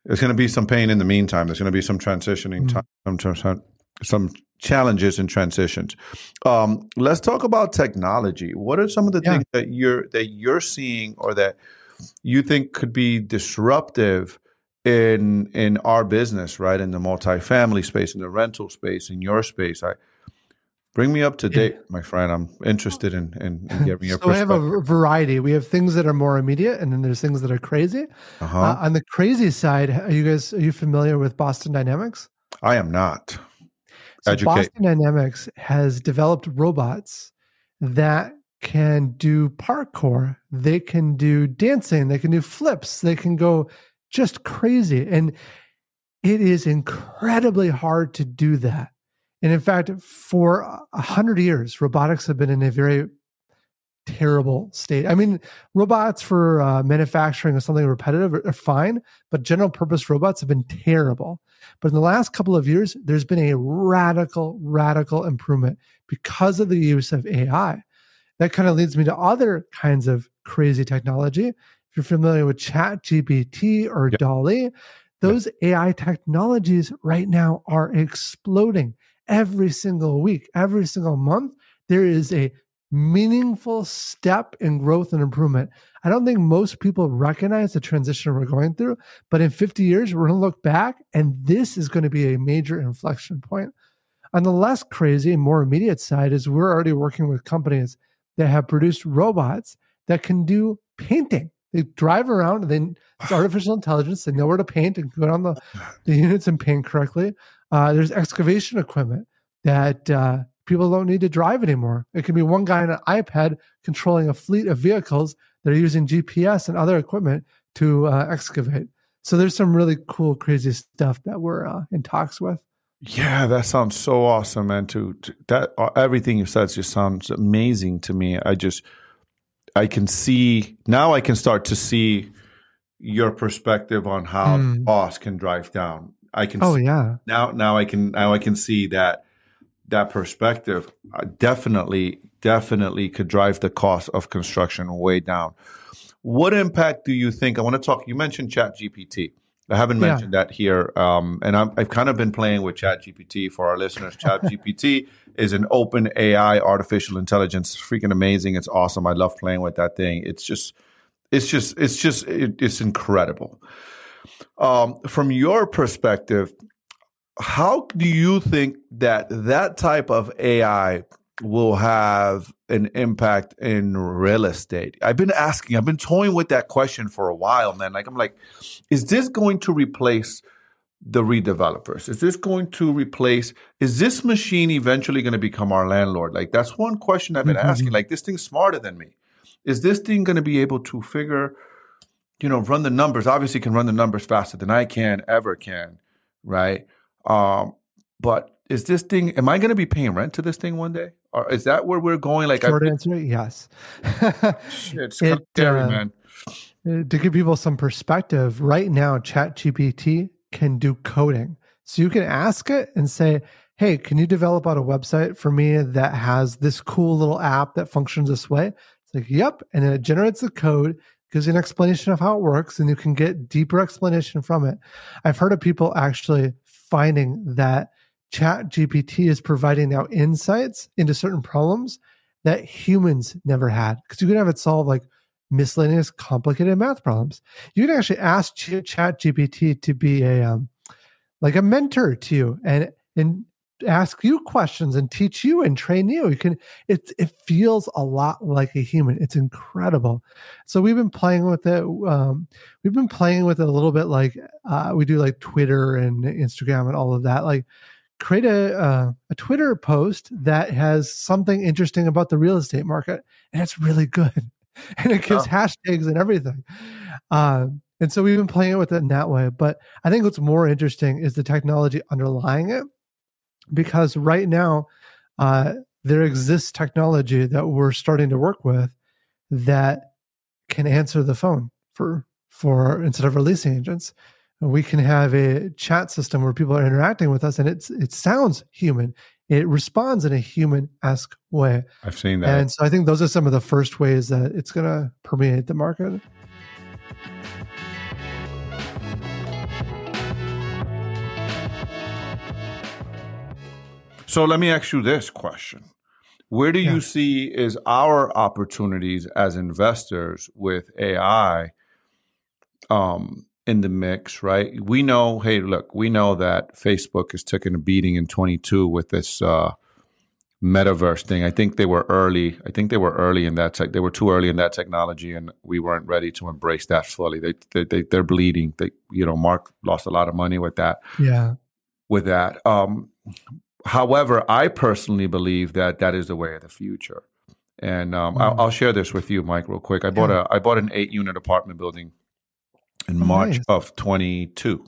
[0.04, 1.46] there's going to be some pain in the meantime.
[1.46, 3.16] There's going to be some transitioning mm-hmm.
[3.16, 3.62] time, some,
[4.02, 5.96] some challenges and transitions.
[6.44, 8.52] Um, let's talk about technology.
[8.54, 9.32] What are some of the yeah.
[9.32, 11.56] things that you're that you're seeing or that
[12.22, 14.38] you think could be disruptive
[14.84, 16.80] in in our business, right?
[16.80, 19.82] In the multifamily space, in the rental space, in your space.
[19.82, 19.94] I
[20.98, 21.82] Bring me up to date, yeah.
[21.90, 22.32] my friend.
[22.32, 24.20] I'm interested in, in, in getting your perspective.
[24.20, 25.38] so we have a variety.
[25.38, 28.06] We have things that are more immediate, and then there's things that are crazy.
[28.40, 28.60] Uh-huh.
[28.60, 32.28] Uh, on the crazy side, are you guys are you familiar with Boston Dynamics?
[32.64, 33.38] I am not.
[34.22, 34.44] So Educate.
[34.44, 37.30] Boston Dynamics has developed robots
[37.80, 40.36] that can do parkour.
[40.50, 42.08] They can do dancing.
[42.08, 43.02] They can do flips.
[43.02, 43.70] They can go
[44.10, 45.30] just crazy, and
[46.24, 48.90] it is incredibly hard to do that
[49.42, 50.60] and in fact, for
[50.92, 53.08] a hundred years, robotics have been in a very
[54.08, 55.06] terrible state.
[55.06, 55.38] I mean,
[55.74, 60.48] robots for uh, manufacturing or something repetitive are, are, fine, but general purpose robots have
[60.48, 61.40] been terrible.
[61.80, 66.68] But in the last couple of years, there's been a radical, radical improvement because of
[66.68, 67.82] the use of AI.
[68.38, 71.48] That kind of leads me to other kinds of crazy technology.
[71.48, 74.18] If you're familiar with Chat GPT or Yep.
[74.18, 74.70] Dall-E,
[75.20, 78.94] those AI technologies right now are exploding
[79.28, 81.52] every single week, every single month.
[81.88, 82.52] There is a
[82.90, 85.70] meaningful step in growth and improvement.
[86.04, 88.96] I don't think most people recognize the transition we're going through,
[89.30, 92.32] but in 50 years, we're going to look back and this is going to be
[92.32, 93.74] a major inflection point.
[94.34, 97.96] On the less crazy, more immediate side is we're already working with companies
[98.36, 101.50] that have produced robots that can do painting.
[101.72, 104.24] They drive around and then it's artificial intelligence.
[104.24, 105.56] They know where to paint and go down the,
[106.04, 107.34] the units and paint correctly.
[107.70, 109.26] Uh, there's excavation equipment
[109.64, 112.06] that uh, people don't need to drive anymore.
[112.14, 115.76] It can be one guy on an iPad controlling a fleet of vehicles that are
[115.76, 117.44] using GPS and other equipment
[117.76, 118.88] to uh, excavate.
[119.24, 122.58] So there's some really cool, crazy stuff that we're uh, in talks with.
[123.00, 124.86] Yeah, that sounds so awesome, man.
[124.88, 128.38] To, to that, uh, everything you said just sounds amazing to me.
[128.44, 128.82] I just,
[129.76, 131.12] I can see now.
[131.14, 132.30] I can start to see
[132.98, 134.84] your perspective on how Mm.
[134.86, 136.14] cost can drive down.
[136.34, 136.62] I can.
[136.62, 137.50] Oh see, yeah, now.
[137.50, 138.10] Now I can.
[138.12, 139.24] Now I can see that
[139.88, 145.54] that perspective uh, definitely, definitely could drive the cost of construction way down.
[146.22, 147.58] What impact do you think?
[147.58, 148.04] I want to talk.
[148.06, 149.32] You mentioned Chat GPT.
[149.70, 150.08] I haven't Yeah.
[150.12, 153.68] mentioned that here, um, and I'm, I've kind of been playing with Chat GPT for
[153.68, 154.16] our listeners.
[154.24, 157.74] Chat GPT is an open AI artificial intelligence.
[157.74, 158.56] It's freaking amazing.
[158.56, 159.06] It's awesome.
[159.06, 160.22] I love playing with that thing.
[160.24, 160.74] It's just,
[161.30, 163.60] it's just, it's just, it, it's incredible.
[164.58, 166.52] Um, from your perspective,
[167.40, 171.04] how do you think that that type of AI
[171.42, 174.96] will have an impact in real estate?
[175.02, 177.92] I've been asking, I've been toying with that question for a while, man.
[177.92, 178.36] Like, I'm like,
[178.90, 180.42] is this going to replace
[181.00, 182.08] the redevelopers?
[182.08, 186.34] Is this going to replace, is this machine eventually going to become our landlord?
[186.34, 187.64] Like, that's one question I've been Mhm.
[187.64, 187.90] asking.
[187.92, 189.14] Like, this thing's smarter than me.
[189.64, 191.54] Is this thing going to be able to figure,
[192.40, 193.26] you know, run the numbers?
[193.26, 195.98] Obviously, can run the numbers faster than I can, ever can,
[196.44, 196.86] right?
[197.26, 197.74] Um,
[198.20, 200.92] but is this thing, am I going to be paying rent to this thing one
[200.92, 201.10] day?
[201.32, 202.48] Or is that where we're going?
[202.48, 203.68] Like, short I, answer, yes.
[204.70, 206.12] shit, it's It, scary, uh, man.
[206.84, 211.56] To give people some perspective, right now, ChatGPT can do coding.
[211.84, 213.42] So you can ask it and say,
[213.76, 217.74] Hey, can you develop out a website for me that has this cool little app
[217.74, 218.68] that functions this way?
[218.68, 219.62] It's like, Yep.
[219.72, 220.98] And then it generates the code,
[221.32, 224.64] gives you an explanation of how it works, and you can get deeper explanation from
[224.64, 224.78] it.
[225.24, 227.90] I've heard of people actually finding that
[228.32, 231.98] ChatGPT is providing now insights into certain problems
[232.44, 233.98] that humans never had.
[234.02, 235.02] Because you can have it solve like
[235.50, 237.42] miscellaneous complicated math problems.
[237.74, 240.68] You can actually ask Ch- Chat GPT to be a um,
[241.40, 243.44] like a mentor to you and and
[243.86, 246.28] ask you questions and teach you and train you.
[246.28, 246.56] You can
[246.88, 249.18] it it feels a lot like a human.
[249.22, 250.22] It's incredible.
[250.66, 251.84] So we've been playing with it.
[252.06, 252.48] Um,
[252.82, 254.36] we've been playing with it a little bit like
[254.68, 257.44] uh, we do like Twitter and Instagram and all of that.
[257.44, 257.64] Like
[258.20, 263.20] create a uh, a Twitter post that has something interesting about the real estate market,
[263.52, 264.32] and it's really good.
[264.98, 265.48] And it gives Oh.
[265.48, 266.62] hashtags and everything.
[267.30, 269.48] Um, and so we've been playing it with it in that way.
[269.50, 272.84] But I think what's more interesting is the technology underlying it,
[273.72, 274.86] because right now
[275.38, 278.90] uh, there exists technology that we're starting to work with
[279.50, 280.12] that
[280.68, 284.12] can answer the phone for for instead of our leasing agents.
[284.60, 288.12] We can have a chat system where people are interacting with us and it's it
[288.12, 289.14] sounds human.
[289.48, 291.84] It responds in a human-esque way.
[292.04, 292.58] I've seen that.
[292.58, 295.10] and so i think those are some of the first ways that it's going to
[295.22, 296.20] permeate the market
[304.28, 305.84] So let me ask you this question.
[306.50, 306.94] Where do Yeah.
[306.94, 311.70] you see is our opportunities as investors with AI
[312.90, 314.78] um, in the mix, right?
[314.82, 319.08] We know, hey, look, we know that Facebook is taking a beating in 22 with
[319.08, 319.72] this uh,
[320.62, 321.42] metaverse thing.
[321.42, 322.58] I think they were early.
[322.66, 323.92] I think they were early in that tech.
[323.92, 327.40] They were too early in that technology, and we weren't ready to embrace that fully.
[327.40, 328.74] They, they, they they're bleeding.
[328.76, 331.54] They, you know, Mark lost a lot of money with that yeah
[332.08, 332.64] with that.
[332.66, 333.10] Um,
[333.86, 337.22] however, I personally believe that that is the way of the future.
[337.80, 338.58] And um, I'll, Mm.
[338.60, 340.04] I'll share this with you, Mike, real quick.
[340.04, 340.44] I bought Yeah.
[340.50, 342.12] a I bought an eight unit apartment building
[343.08, 343.64] in Oh, March nice.
[343.68, 344.84] of 22.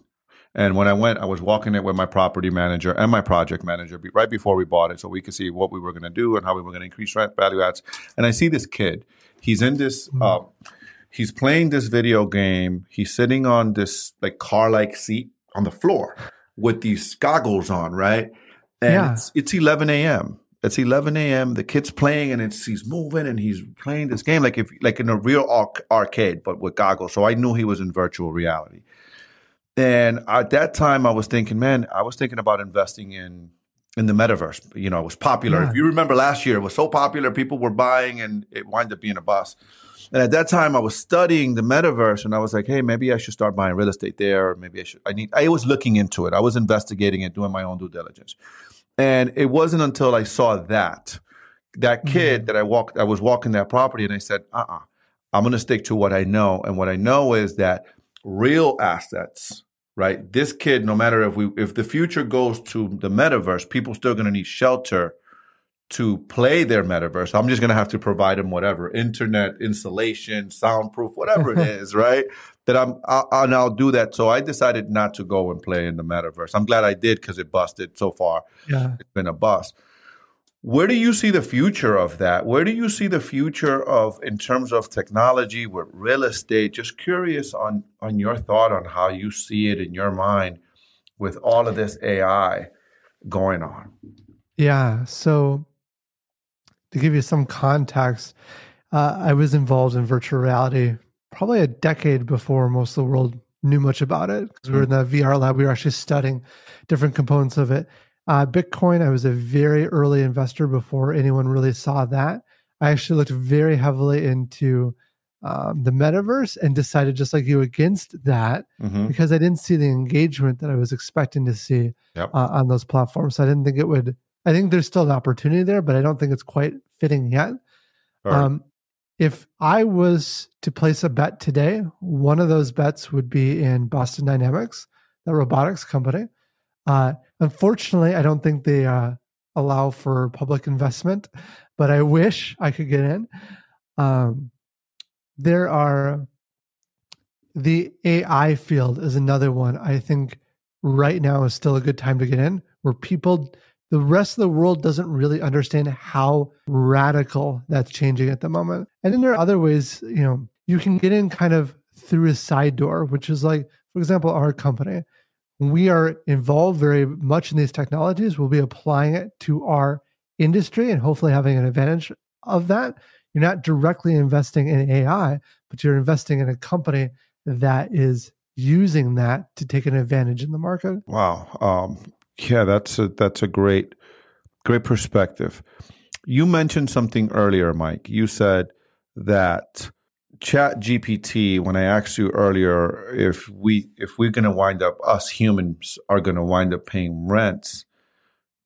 [0.57, 3.62] And when I went, I was walking it with my property manager and my project
[3.62, 6.11] manager right before we bought it, so we could see what we were going to
[6.11, 7.83] do and how we were going to increase rent value adds.
[8.17, 9.05] And I see this kid.
[9.41, 10.09] He's in this.
[10.09, 10.23] Mm.
[10.23, 10.47] Um,
[11.09, 12.87] he's playing this video game.
[12.91, 16.17] He's sitting on this like car like seat on the floor
[16.57, 18.33] with these goggles on, right?
[18.83, 19.12] And Yeah.
[19.12, 20.39] it's it's 11 a.m.
[20.62, 21.55] it's 11 a.m.
[21.55, 25.01] The kid's playing and it's he's moving and he's playing this game like if like
[25.01, 27.12] in a real arc- arcade, but with goggles.
[27.12, 28.83] So I knew he was in virtual reality.
[29.76, 33.51] And at that time, I was thinking, man, I was thinking about investing in
[33.97, 34.74] in the metaverse.
[34.76, 35.62] You know, it was popular.
[35.62, 35.70] Yeah.
[35.70, 38.93] If you remember last year, it was so popular, people were buying, and it wound
[38.93, 39.57] up being a bust.
[40.12, 43.12] And at that time, I was studying the metaverse, and I was like, "Hey, maybe
[43.12, 44.51] I should start buying real estate there.
[44.51, 45.01] Or maybe I should.
[45.07, 45.31] I need.
[45.33, 46.35] I was looking into it.
[46.35, 48.35] I was investigating it, doing my own due diligence.
[49.01, 51.19] And it wasn't until I saw that
[51.79, 52.99] that kid that I walked.
[52.99, 54.81] I was walking that property, and I said, "Uh, uh-uh,
[55.33, 56.61] I'm going to stick to what I know.
[56.61, 57.87] And what I know is that
[58.25, 59.65] real assets."
[59.97, 60.31] Right.
[60.33, 64.15] This kid, no matter if we if the future goes to the metaverse, people still
[64.15, 65.15] going to need shelter
[65.91, 70.51] to play their metaverse, I'm just going to have to provide them whatever internet insulation,
[70.51, 72.27] soundproof, whatever it is, right?
[72.67, 74.15] That I'm, I'll, and I'll do that.
[74.15, 76.51] So I decided not to go and play in the metaverse.
[76.55, 78.45] I'm glad I did because it busted so far.
[78.69, 78.97] Yeah.
[79.01, 79.75] It's been a bust.
[80.63, 82.45] Where do you see the future of that?
[82.45, 86.75] Where do you see the future of in terms of technology with real estate?
[86.75, 90.59] Just curious on on your thought on how you see it in your mind
[91.19, 92.69] with all of this AI
[93.29, 93.93] going on.
[94.59, 95.05] Yeah.
[95.07, 95.65] So,
[96.93, 98.35] to give you some context,
[98.93, 100.97] uh, I was involved in virtual reality
[101.31, 104.83] probably a decade before most of the world knew much about it because we were
[104.85, 105.57] in the VR lab.
[105.57, 106.43] We were actually studying
[106.89, 107.87] different components of it.
[108.26, 112.43] Uh, Bitcoin, I was a very early investor before anyone really saw that.
[112.81, 114.95] I actually looked very heavily into
[115.43, 119.07] um, the metaverse and decided, just like you, against that Mm-hmm.
[119.09, 122.31] because I didn't see the engagement that I was expecting to see Yep.
[122.35, 123.39] uh, on those platforms.
[123.39, 124.16] I didn't think it would.
[124.47, 127.53] I think there's still an opportunity there, but I don't think it's quite fitting yet.
[128.24, 128.35] Right.
[128.35, 128.64] Um,
[129.21, 133.87] if I was to place a bet today, one of those bets would be in
[133.87, 134.87] Boston Dynamics,
[135.27, 136.27] the robotics company.
[136.87, 139.12] Uh, unfortunately, I don't think they uh,
[139.55, 141.29] allow for public investment,
[141.77, 143.29] but I wish I could get in.
[143.99, 144.51] Um,
[145.37, 146.27] there are
[147.55, 149.77] the AI field is another one.
[149.77, 150.39] I think
[150.83, 153.53] right now is still a good time to get in, where people,
[153.91, 158.88] the rest of the world doesn't really understand how radical that's changing at the moment.
[159.03, 162.26] And then there are other ways, you know, you can get in kind of through
[162.26, 165.03] a side door, which is like, for example, our company.
[165.59, 168.38] We are involved very much in these technologies.
[168.38, 170.03] We'll be applying it to our
[170.38, 172.12] industry and hopefully having an advantage
[172.45, 172.97] of that.
[173.34, 177.11] You're not directly investing in AI, but you're investing in a company
[177.45, 181.03] that is using that to take an advantage in the market.
[181.07, 181.49] Wow.
[181.61, 182.12] Um,
[182.49, 183.95] yeah, that's a that's a great
[184.64, 185.62] great perspective.
[186.26, 188.09] You mentioned something earlier, Mike.
[188.09, 188.68] You said
[189.16, 189.91] that
[190.41, 195.28] Chat GPT, when I asked you earlier if we if we're gonna wind up us
[195.30, 197.84] humans are gonna wind up paying rents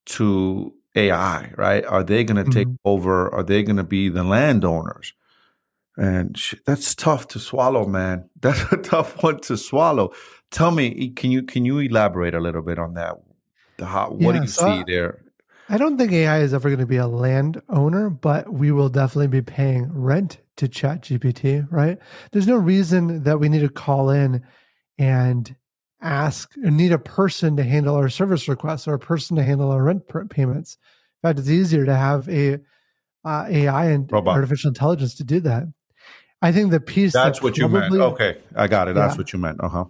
[0.06, 1.84] to AI, right?
[1.86, 2.78] Are they gonna take Mhm.
[2.84, 3.32] over?
[3.34, 5.14] Are they gonna be the landowners?
[5.96, 8.30] And sh- that's tough to swallow, man.
[8.40, 10.12] That's a tough one to swallow.
[10.50, 13.16] Tell me, can you can you elaborate a little bit on that?
[13.76, 15.20] The how, what do you so see there?
[15.68, 19.28] I don't think AI is ever going to be a landowner, but we will definitely
[19.28, 21.98] be paying rent to ChatGPT, right?
[22.32, 24.44] There's no reason that we need to call in
[24.98, 25.54] and
[26.02, 29.70] ask or need a person to handle our service requests or a person to handle
[29.70, 30.76] our rent payments.
[31.22, 32.58] In fact, it's easier to have a
[33.24, 34.34] uh, AI and Robot.
[34.34, 35.64] artificial intelligence to do that.
[36.42, 37.94] I think the piece That's that what you meant.
[37.94, 38.94] Okay, I got it.
[38.94, 39.64] That's what you meant.
[39.64, 39.84] Uh huh.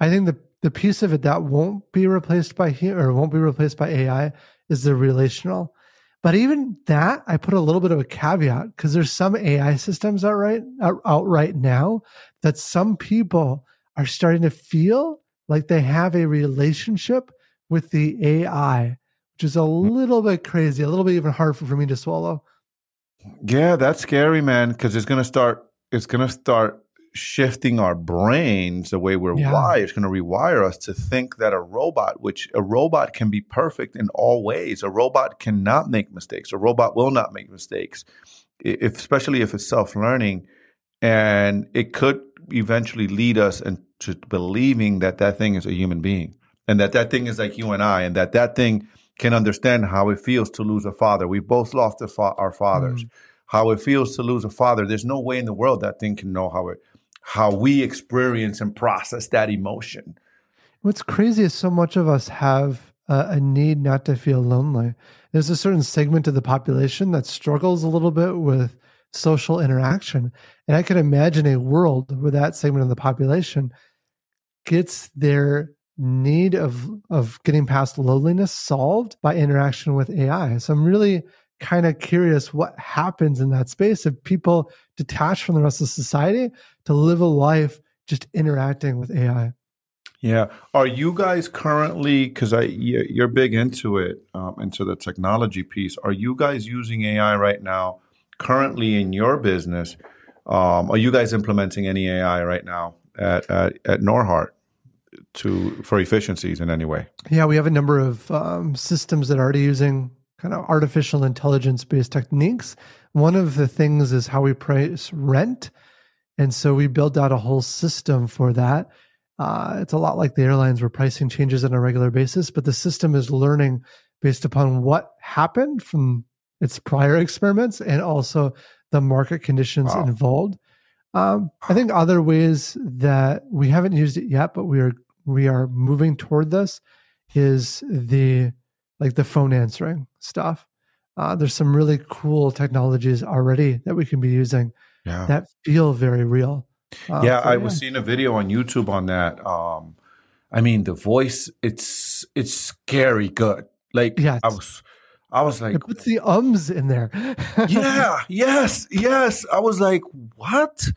[0.00, 3.38] I think the the piece of it that won't be replaced by or won't be
[3.38, 4.32] replaced by AI
[4.70, 5.74] is the relational.
[6.22, 9.76] But even that, I put a little bit of a caveat because there's some AI
[9.76, 12.00] systems out right out, out right now
[12.40, 13.66] that some people
[13.98, 17.30] are starting to feel like they have a relationship
[17.68, 18.96] with the AI,
[19.34, 19.88] which is a hmm.
[19.88, 22.42] little bit crazy, a little bit even hard for, for me to swallow.
[23.44, 24.70] Yeah, that's scary, man.
[24.70, 25.66] Because it's gonna start.
[25.92, 26.82] It's gonna start
[27.14, 29.52] shifting our brains the way we're Yeah.
[29.52, 29.84] wired.
[29.84, 33.94] It's gonna rewire us to think that a robot, which a robot can be perfect
[33.96, 34.82] in all ways.
[34.82, 36.52] A robot cannot make mistakes.
[36.52, 38.04] A robot will not make mistakes,
[38.64, 40.46] if, especially if it's self-learning,
[41.00, 42.20] and it could
[42.52, 46.34] eventually lead us into believing that that thing is a human being,
[46.66, 48.88] and that that thing is like you and I, and that that thing
[49.20, 51.28] can understand how it feels to lose a father.
[51.28, 53.04] We've both lost fa- our fathers.
[53.04, 53.10] Mm.
[53.48, 54.84] How it feels to lose a father.
[54.86, 56.78] There's no way in the world that thing can know how it,
[57.26, 60.18] how we experience and process that emotion.
[60.82, 64.94] What's crazy is so much of us have a, a need not to feel lonely.
[65.32, 68.76] There's a certain segment of the population that struggles a little bit with
[69.14, 70.32] social interaction.
[70.68, 73.72] And I can imagine a world where that segment of the population
[74.66, 80.58] gets their need of of getting past loneliness solved by interaction with AI.
[80.58, 81.22] So I'm really
[81.60, 85.88] kind of curious what happens in that space if people detach from the rest of
[85.88, 86.50] society
[86.84, 89.52] to live a life just interacting with AI.
[90.20, 90.46] Yeah.
[90.72, 95.96] Are you guys currently, because I you're big into it, um, into the technology piece,
[95.98, 98.00] are you guys using AI right now
[98.38, 99.96] currently in your business?
[100.46, 104.54] Um, are you guys implementing any AI right now at, at, at Norhart?
[105.34, 107.06] to for efficiencies in any way?
[107.30, 111.24] Yeah, we have a number of um, systems that are already using kind of artificial
[111.24, 112.76] intelligence based techniques.
[113.12, 115.70] One of the things is how we price rent,
[116.38, 118.88] and so we built out a whole system for that.
[119.38, 122.64] Uh, it's a lot like the airlines where pricing changes on a regular basis, but
[122.64, 123.82] the system is learning
[124.22, 126.24] based upon what happened from
[126.60, 128.54] its prior experiments and also
[128.90, 130.04] the market conditions wow.
[130.04, 130.56] involved.
[131.14, 134.92] Um, I think other ways that we haven't used it yet, but we are
[135.26, 136.80] we are moving toward this
[137.34, 138.52] is the
[139.04, 140.66] like the phone answering stuff.
[141.16, 144.72] Uh, there's some really cool technologies already that we can be using
[145.04, 145.26] yeah.
[145.26, 146.66] that feel very real.
[147.08, 147.56] Uh, yeah, so, I yeah.
[147.58, 149.44] was seeing a video on YouTube on that.
[149.46, 149.96] Um,
[150.50, 153.66] I mean, the voice it's it's scary good.
[153.92, 154.18] Like.
[154.20, 154.82] I was
[155.30, 157.10] I was like, it puts the ums in there.
[157.68, 159.44] yeah, yes, yes.
[159.52, 160.02] I was like,
[160.36, 160.88] what?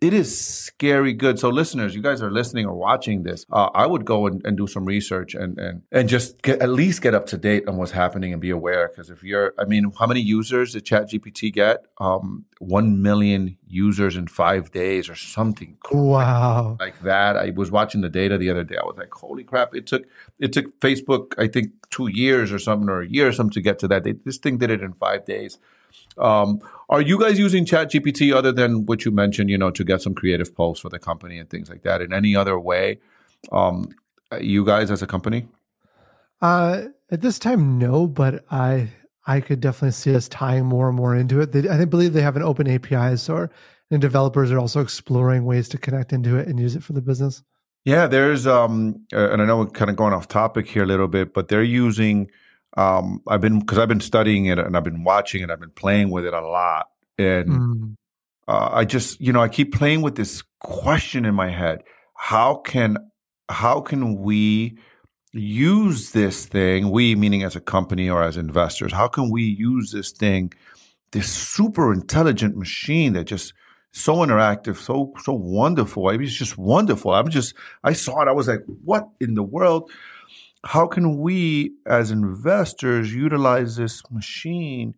[0.00, 1.38] It is scary good.
[1.38, 3.44] So, listeners, you guys are listening or watching this.
[3.50, 6.68] Uh, I would go and, and, do some research and and and just get, at
[6.68, 8.88] least get up to date on what's happening and be aware.
[8.88, 11.86] Because if you're, I mean, how many users did ChatGPT get?
[11.98, 15.76] Um, One million users in five days or something.
[15.90, 17.36] Wow, like that.
[17.36, 18.76] I was watching the data the other day.
[18.76, 19.74] I was like, holy crap!
[19.74, 20.04] It took
[20.38, 23.60] it took Facebook, I think, two years or something, or a year or something to
[23.60, 24.04] get to that.
[24.04, 25.58] They, this thing did it in five days.
[26.16, 30.02] Um, are you guys using ChatGPT other than what you mentioned, you know, to get
[30.02, 32.98] some creative posts for the company and things like that in any other way?
[33.52, 33.90] Um,
[34.40, 35.46] you guys as a company?
[36.40, 38.90] Uh, at this time, no, but I
[39.26, 41.52] I could definitely see us tying more and more into it.
[41.52, 43.48] They, I believe they have an open API, so
[43.90, 47.02] and developers are also exploring ways to connect into it and use it for the
[47.02, 47.42] business.
[47.84, 50.86] Yeah, there's um, uh, and I know we're kind of going off topic here a
[50.86, 52.30] little bit, but they're using
[52.78, 55.50] um, I've been because I've been studying it and I've been watching it.
[55.50, 56.86] I've been playing with it a lot,
[57.18, 57.94] and mm.
[58.46, 61.82] uh, I just you know I keep playing with this question in my head:
[62.14, 62.96] How can
[63.48, 64.78] how can we
[65.32, 66.90] use this thing?
[66.90, 70.52] We meaning as a company or as investors, how can we use this thing,
[71.10, 73.54] this super intelligent machine that just
[73.90, 76.06] so interactive, so so wonderful.
[76.06, 77.12] I mean, it's just wonderful.
[77.12, 78.28] I'm just I saw it.
[78.28, 79.90] I was like, what in the world?
[80.66, 84.94] How can we as investors utilize this machine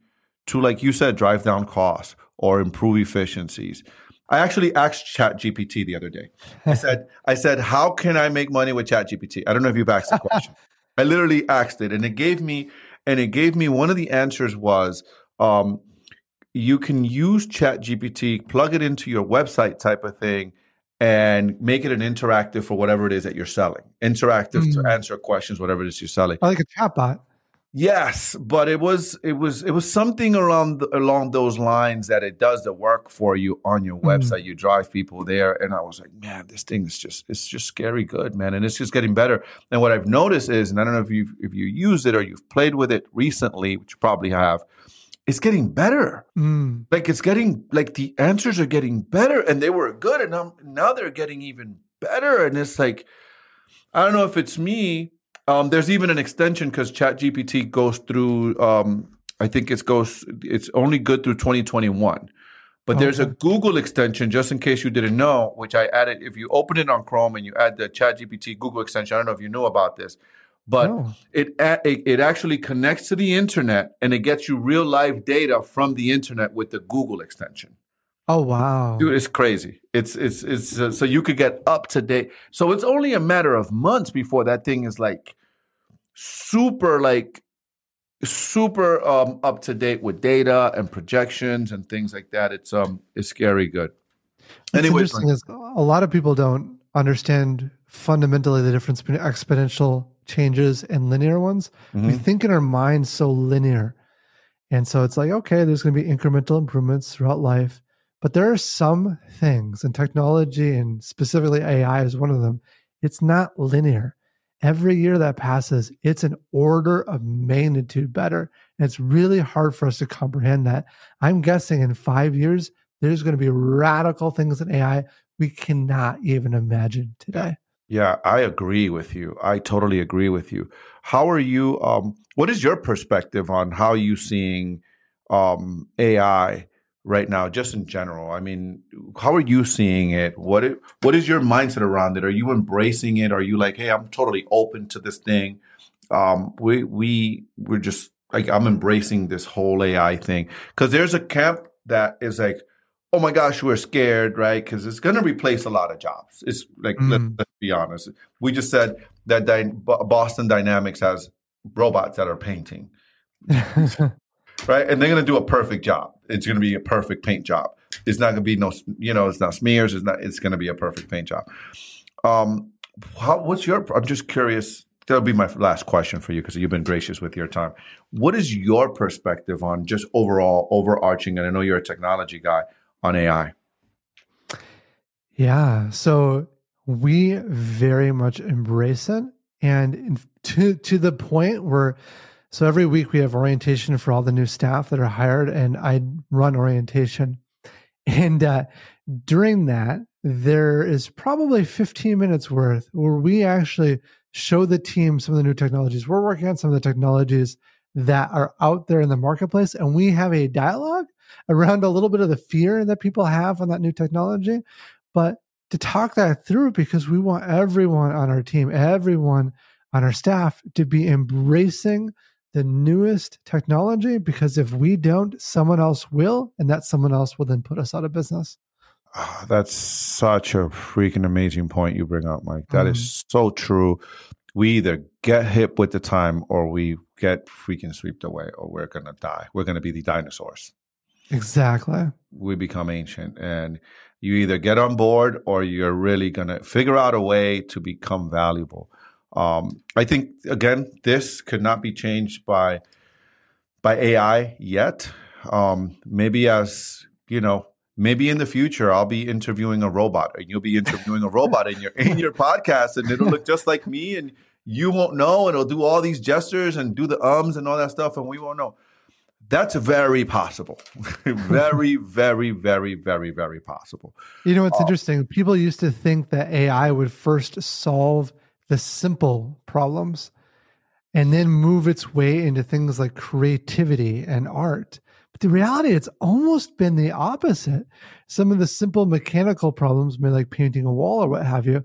[0.46, 3.82] to like you said drive down costs or improve efficiencies?
[4.28, 6.30] I actually asked chat gpt the other day.
[6.64, 9.68] I said i said how can i make money with chat gpt i don't know
[9.68, 10.54] if you've asked the question.
[10.96, 12.70] I literally asked it and it gave me
[13.06, 15.02] and it gave me one of the answers was
[15.38, 15.80] um,
[16.52, 20.52] you can use chat gpt plug it into your website type of thing
[21.00, 23.82] and make it an interactive for whatever it is that you're selling.
[24.02, 24.74] Interactive mm.
[24.74, 26.38] to answer questions, whatever it is you're selling.
[26.42, 27.20] I like a chatbot.
[27.72, 32.24] Yes, but it was it was it was something around the, along those lines that
[32.24, 34.02] it does the work for you on your mm.
[34.02, 34.42] website.
[34.42, 37.66] You drive people there, and I was like, man, this thing is just it's just
[37.66, 39.44] scary good, man, and it's just getting better.
[39.70, 42.16] And what I've noticed is, and I don't know if you if you use it
[42.16, 44.62] or you've played with it recently, which you probably have,
[45.30, 46.26] it's getting better.
[46.36, 46.86] Mm.
[46.90, 50.56] Like it's getting like the answers are getting better, and they were good, and now,
[50.64, 52.44] now they're getting even better.
[52.44, 53.06] And it's like
[53.94, 55.12] I don't know if it's me.
[55.46, 58.58] Um, there's even an extension because ChatGPT goes through.
[58.58, 60.24] Um, I think it goes.
[60.42, 62.28] It's only good through 2021.
[62.86, 63.04] But okay.
[63.04, 66.22] there's a Google extension, just in case you didn't know, which I added.
[66.22, 69.26] If you open it on Chrome and you add the ChatGPT Google extension, I don't
[69.26, 70.16] know if you knew about this
[70.70, 71.14] but oh.
[71.32, 75.62] it, it it actually connects to the internet and it gets you real live data
[75.62, 77.76] from the internet with the Google extension.
[78.28, 79.80] Oh wow, dude, it's crazy.
[79.92, 82.30] It's it's it's uh, so you could get up to date.
[82.52, 85.34] So it's only a matter of months before that thing is like
[86.14, 87.42] super like
[88.22, 92.52] super um, up to date with data and projections and things like that.
[92.52, 93.90] It's um it's scary good.
[94.72, 95.04] Anyway,
[95.48, 101.70] a lot of people don't understand fundamentally the difference between exponential changes and linear ones.
[101.94, 102.06] Mm-hmm.
[102.06, 103.94] We think in our minds so linear.
[104.70, 107.82] And so it's like, okay, there's going to be incremental improvements throughout life.
[108.22, 112.60] But there are some things, and technology and specifically AI is one of them.
[113.02, 114.14] It's not linear.
[114.62, 118.50] Every year that passes, it's an order of magnitude better.
[118.78, 120.84] And it's really hard for us to comprehend that.
[121.22, 122.70] I'm guessing in five years,
[123.00, 125.04] there's going to be radical things in AI
[125.38, 127.56] we cannot even imagine today.
[127.90, 129.36] Yeah, I agree with you.
[129.42, 130.70] I totally agree with you.
[131.02, 131.80] How are you?
[131.80, 134.80] Um, what is your perspective on how you seeing
[135.28, 136.68] um, AI
[137.02, 138.30] right now, just in general?
[138.30, 138.84] I mean,
[139.18, 140.38] how are you seeing it?
[140.38, 142.24] What it, what is your mindset around it?
[142.24, 143.32] Are you embracing it?
[143.32, 145.58] Are you like, hey, I'm totally open to this thing?
[146.12, 151.20] Um, we we we're just like I'm embracing this whole AI thing because there's a
[151.20, 152.62] camp that is like,
[153.12, 154.64] oh my gosh, we're scared, right?
[154.64, 156.44] Because it's going to replace a lot of jobs.
[156.46, 157.10] It's like mm.
[157.10, 158.08] let, us be honest.
[158.40, 158.96] We just said
[159.26, 161.30] that Dy- Boston Dynamics has
[161.74, 162.90] robots that are painting.
[163.48, 164.88] right?
[164.88, 166.14] And they're going to do a perfect job.
[166.28, 167.70] It's going to be a perfect paint job.
[168.06, 169.94] It's not going to be no, you know, it's not smears.
[169.94, 170.22] It's not.
[170.22, 171.44] It's going to be a perfect paint job.
[172.24, 172.72] Um,
[173.18, 173.84] how, what's your?
[173.94, 174.86] I'm just curious.
[175.06, 177.72] That'll be my last question for you because you've been gracious with your time.
[178.10, 181.36] What is your perspective on just overall overarching?
[181.36, 182.62] And I know you're a technology guy
[183.02, 183.52] on AI.
[185.34, 185.90] Yeah.
[185.90, 186.46] So
[186.90, 189.24] we very much embrace it,
[189.62, 191.96] and to to the point where
[192.52, 195.76] so every week we have orientation for all the new staff that are hired, and
[195.76, 197.38] I run orientation.
[198.06, 198.64] And uh,
[199.24, 204.00] during that, there is probably 15 minutes worth where we actually
[204.32, 206.08] show the team some of the new technologies.
[206.08, 207.56] We're working on some of the technologies
[207.94, 211.06] that are out there in the marketplace, and we have a dialogue
[211.48, 214.60] around a little bit of the fear that people have on that new technology.
[215.14, 215.36] But
[215.70, 219.52] to talk that through, because we want everyone on our team, everyone
[219.92, 222.12] on our staff to be embracing
[222.52, 227.46] the newest technology because if we don't, someone else will, and that someone else will
[227.46, 228.58] then put us out of business.
[229.14, 232.68] Oh, that's such a freaking amazing point you bring up, Mike.
[232.70, 232.90] That mm.
[232.90, 234.00] is so true.
[234.54, 238.86] We either get hip with the time or we get freaking swept away or we're
[238.86, 239.46] going to die.
[239.54, 240.72] We're going to be the dinosaurs.
[241.30, 242.06] Exactly.
[242.32, 243.78] We become ancient and
[244.20, 247.80] you either get on board or you're really going to figure out a way to
[247.80, 248.90] become valuable.
[249.32, 252.80] Um, I think again, this could not be changed by
[253.82, 255.10] by AI yet.
[255.50, 260.50] Um, maybe as you know, maybe in the future I'll be interviewing a robot, and
[260.50, 263.86] you'll be interviewing a robot in your in your podcast, and it'll look just like
[263.86, 264.32] me, and
[264.64, 267.76] you won't know, and it'll do all these gestures and do the ums and all
[267.76, 268.74] that stuff, and we won't know.
[269.50, 270.78] That's very possible.
[271.24, 274.14] very, very, very, very, very possible.
[274.46, 275.26] You know, what's uh, interesting.
[275.26, 278.32] People used to think that AI would first solve
[278.68, 280.30] the simple problems
[281.12, 285.00] and then move its way into things like creativity and art.
[285.32, 287.86] But the reality, it's almost been the opposite.
[288.28, 291.84] Some of the simple mechanical problems, maybe like painting a wall or what have you,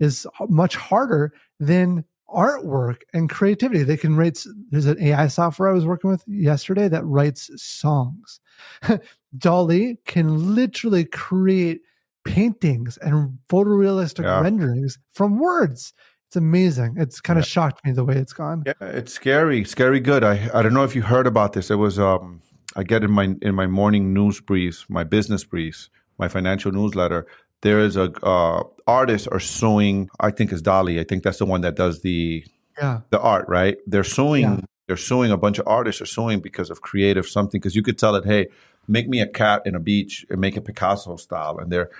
[0.00, 2.04] is much harder than
[2.34, 3.82] artwork and creativity.
[3.84, 8.40] They can write, there's an AI software I was working with yesterday that writes songs.
[9.38, 11.80] DALL-E can literally create
[12.24, 14.40] paintings and photorealistic yeah.
[14.40, 15.92] renderings from words
[16.34, 16.96] it's amazing.
[16.98, 18.64] It's kind of shocked me the way it's gone.
[18.66, 20.24] Yeah, it's scary, scary good.
[20.24, 21.70] I I don't know if you heard about this.
[21.70, 22.42] It was um
[22.74, 27.28] I get in my in my morning news briefs, my business briefs, my financial newsletter.
[27.64, 30.08] There is a uh, artist are suing.
[30.20, 31.00] I think it's DALL-E.
[31.00, 32.44] I think that's the one that does the
[32.78, 33.48] yeah the art.
[33.48, 33.78] Right?
[33.86, 34.42] They're suing.
[34.42, 34.60] Yeah.
[34.86, 37.58] They're suing a bunch of artists are suing because of creative something.
[37.58, 38.48] Because you could tell it, hey,
[38.86, 41.90] make me a cat in a beach and make it Picasso style, and they're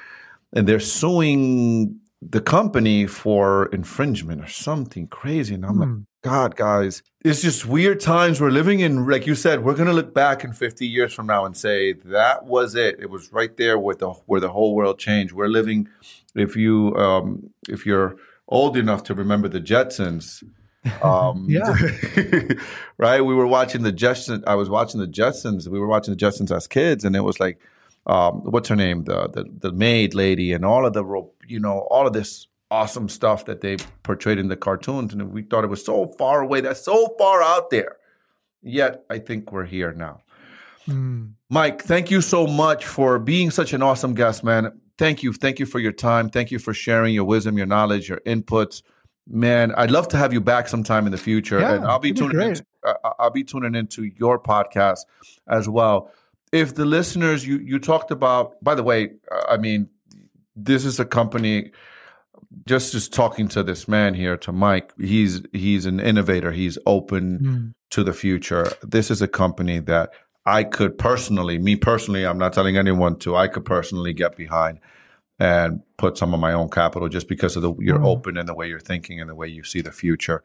[0.52, 5.54] and they're suing the company for infringement or something crazy.
[5.54, 6.00] And I'm like, hmm.
[6.24, 9.06] God, guys, it's just weird times we're living in.
[9.06, 12.46] Like you said, we're gonna look back in 50 years from now and say that
[12.46, 12.96] was it.
[12.98, 15.34] It was right there with the where the whole world changed.
[15.34, 15.86] We're living.
[16.34, 18.16] If you um, if you're
[18.48, 20.42] old enough to remember the Jetsons,
[21.02, 21.76] um, yeah,
[22.96, 23.20] right.
[23.20, 24.44] We were watching the Jetsons.
[24.46, 25.68] I was watching the Jetsons.
[25.68, 27.58] We were watching the Jetsons as kids, and it was like
[28.06, 31.04] um, what's her name, the, the the maid lady, and all of the
[31.46, 35.42] you know all of this awesome stuff that they portrayed in the cartoons, and we
[35.42, 37.96] thought it was so far away, that's so far out there.
[38.62, 40.22] Yet I think we're here now.
[40.88, 41.32] Mm.
[41.50, 44.80] Mike, thank you so much for being such an awesome guest, man.
[44.96, 46.30] Thank you, thank you for your time.
[46.30, 48.82] Thank you for sharing your wisdom, your knowledge, your inputs.
[49.26, 52.12] Man, I'd love to have you back sometime in the future, yeah, and I'll be
[52.12, 52.56] tuning in.
[52.84, 55.00] Uh, I'll be tuning into your podcast
[55.48, 56.10] as well
[56.54, 59.88] if the listeners you you talked about by the way uh, i mean
[60.54, 61.72] this is a company
[62.66, 67.38] just just talking to this man here to mike he's he's an innovator he's open
[67.38, 67.74] mm.
[67.90, 70.10] to the future this is a company that
[70.46, 74.78] i could personally me personally i'm not telling anyone to i could personally get behind
[75.38, 78.06] and put some of my own capital just because of the you're mm.
[78.06, 80.42] open in the way you're thinking and the way you see the future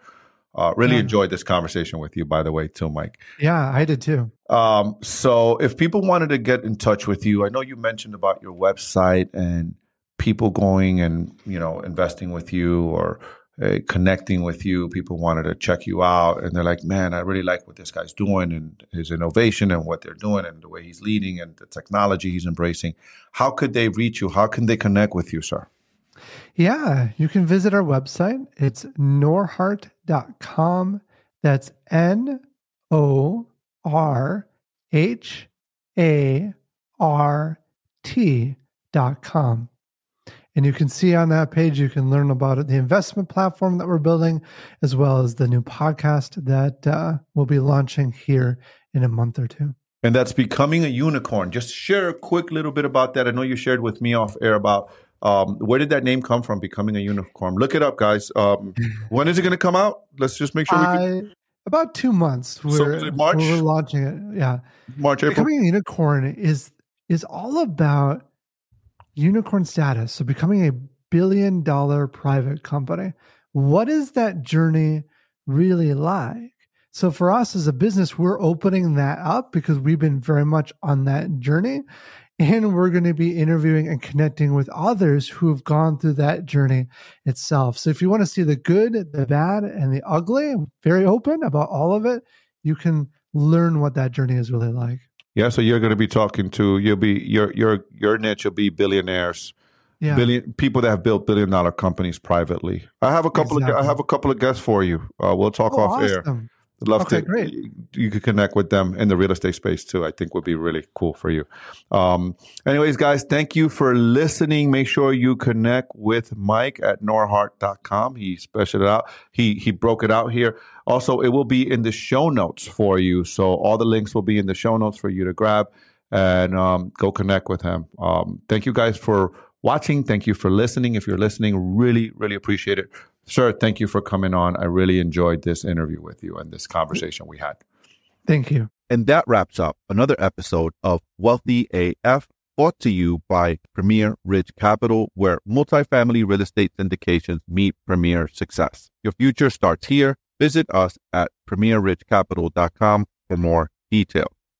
[0.56, 1.02] uh, really yeah.
[1.02, 3.20] enjoyed this conversation with you, by the way, too, Mike.
[3.40, 4.32] Yeah, I did too.
[4.50, 8.16] Um, so, if people wanted to get in touch with you, I know you mentioned
[8.16, 9.76] about your website and
[10.20, 13.20] people going and you know investing with you, or
[13.62, 14.90] uh, connecting with you.
[14.90, 17.92] People wanted to check you out, and they're like, "Man, I really like what this
[17.92, 21.58] guy's doing and his innovation and what they're doing and the way he's leading and
[21.58, 22.94] the technology he's embracing."
[23.34, 24.30] How could they reach you?
[24.30, 25.68] How can they connect with you, sir?
[26.56, 28.48] Yeah, you can visit our website.
[28.58, 31.02] It's norhart.com.
[31.42, 32.42] That's N
[32.92, 33.48] O
[33.86, 34.48] R
[34.92, 35.48] H
[35.98, 36.54] A
[37.00, 37.60] R
[38.04, 39.70] T.com.
[40.60, 43.88] And you can see on that page, you can learn about it—the investment platform that
[43.88, 44.42] we're building,
[44.82, 48.60] as well as the new podcast that uh, we'll be launching here
[48.94, 49.74] in a month or two.
[50.04, 51.52] And that's becoming a unicorn.
[51.52, 53.26] Just share a quick little bit about that.
[53.26, 54.92] I know you shared with me off air about
[55.22, 56.60] um, where did that name come from?
[56.60, 57.56] Becoming a unicorn.
[57.56, 58.30] Look it up, guys.
[58.36, 58.74] Um,
[59.08, 60.02] when is it going to come out?
[60.20, 61.34] Let's just make sure we can.
[61.68, 62.62] about two months.
[62.66, 63.38] We're, so March.
[63.38, 64.38] We're launching it.
[64.38, 64.60] Yeah,
[64.98, 65.36] March, April.
[65.36, 66.74] Becoming a unicorn is
[67.08, 68.29] is all about
[69.14, 70.14] unicorn status.
[70.14, 70.74] So becoming a
[71.10, 73.14] billion dollar private company.
[73.52, 75.04] What is that journey
[75.48, 76.54] really like?
[76.92, 80.74] So for us as a business, we're opening that up because we've been very much
[80.82, 81.82] on that journey.
[82.42, 86.46] And we're going to be interviewing and connecting with others who have gone through that
[86.46, 86.88] journey
[87.26, 87.78] itself.
[87.78, 91.44] So if you want to see the good, the bad, and the ugly, very open
[91.44, 92.24] about all of it,
[92.64, 95.00] you can learn what that journey is really like.
[95.40, 98.52] Yeah, so you're going to be talking to you'll be your your your niche will
[98.52, 99.54] be billionaires,
[100.02, 100.16] yeah.
[100.16, 102.86] billion people that have built billion dollar companies privately.
[103.02, 103.80] I have a couple exactly.
[103.80, 105.02] of I have a couple of guests for you.
[105.24, 106.28] Uh, we'll talk oh, off awesome.
[106.28, 106.50] air.
[106.82, 107.22] I'd love okay, to.
[107.22, 107.54] Great.
[107.94, 110.06] You could connect with them in the real estate space too.
[110.06, 111.46] I think would be really cool for you.
[111.92, 114.72] Um, anyways, guys, thank you for listening.
[114.72, 118.16] Make sure you connect with Mike at norhart.com.
[118.16, 119.10] He special it out.
[119.32, 120.58] He he broke it out here.
[120.88, 123.24] Also, it will be in the show notes for you.
[123.24, 125.68] So all the links will be in the show notes for you to grab
[126.12, 127.86] and um, go connect with him.
[128.00, 129.32] Um, thank you guys for
[129.64, 130.04] watching.
[130.04, 130.96] Thank you for listening.
[130.96, 132.90] If you're listening, really, really appreciate it.
[133.26, 134.58] Sir, thank you for coming on.
[134.58, 137.54] I really enjoyed this interview with you and this conversation we had.
[138.26, 138.70] Thank you.
[138.90, 144.52] And that wraps up another episode of Wealthy AF, brought to you by Premier Ridge
[144.60, 148.90] Capital, where multifamily real estate syndications meet premier success.
[149.04, 150.18] Your future starts here.
[150.40, 154.39] Visit us at premierridgecapital.com for more details.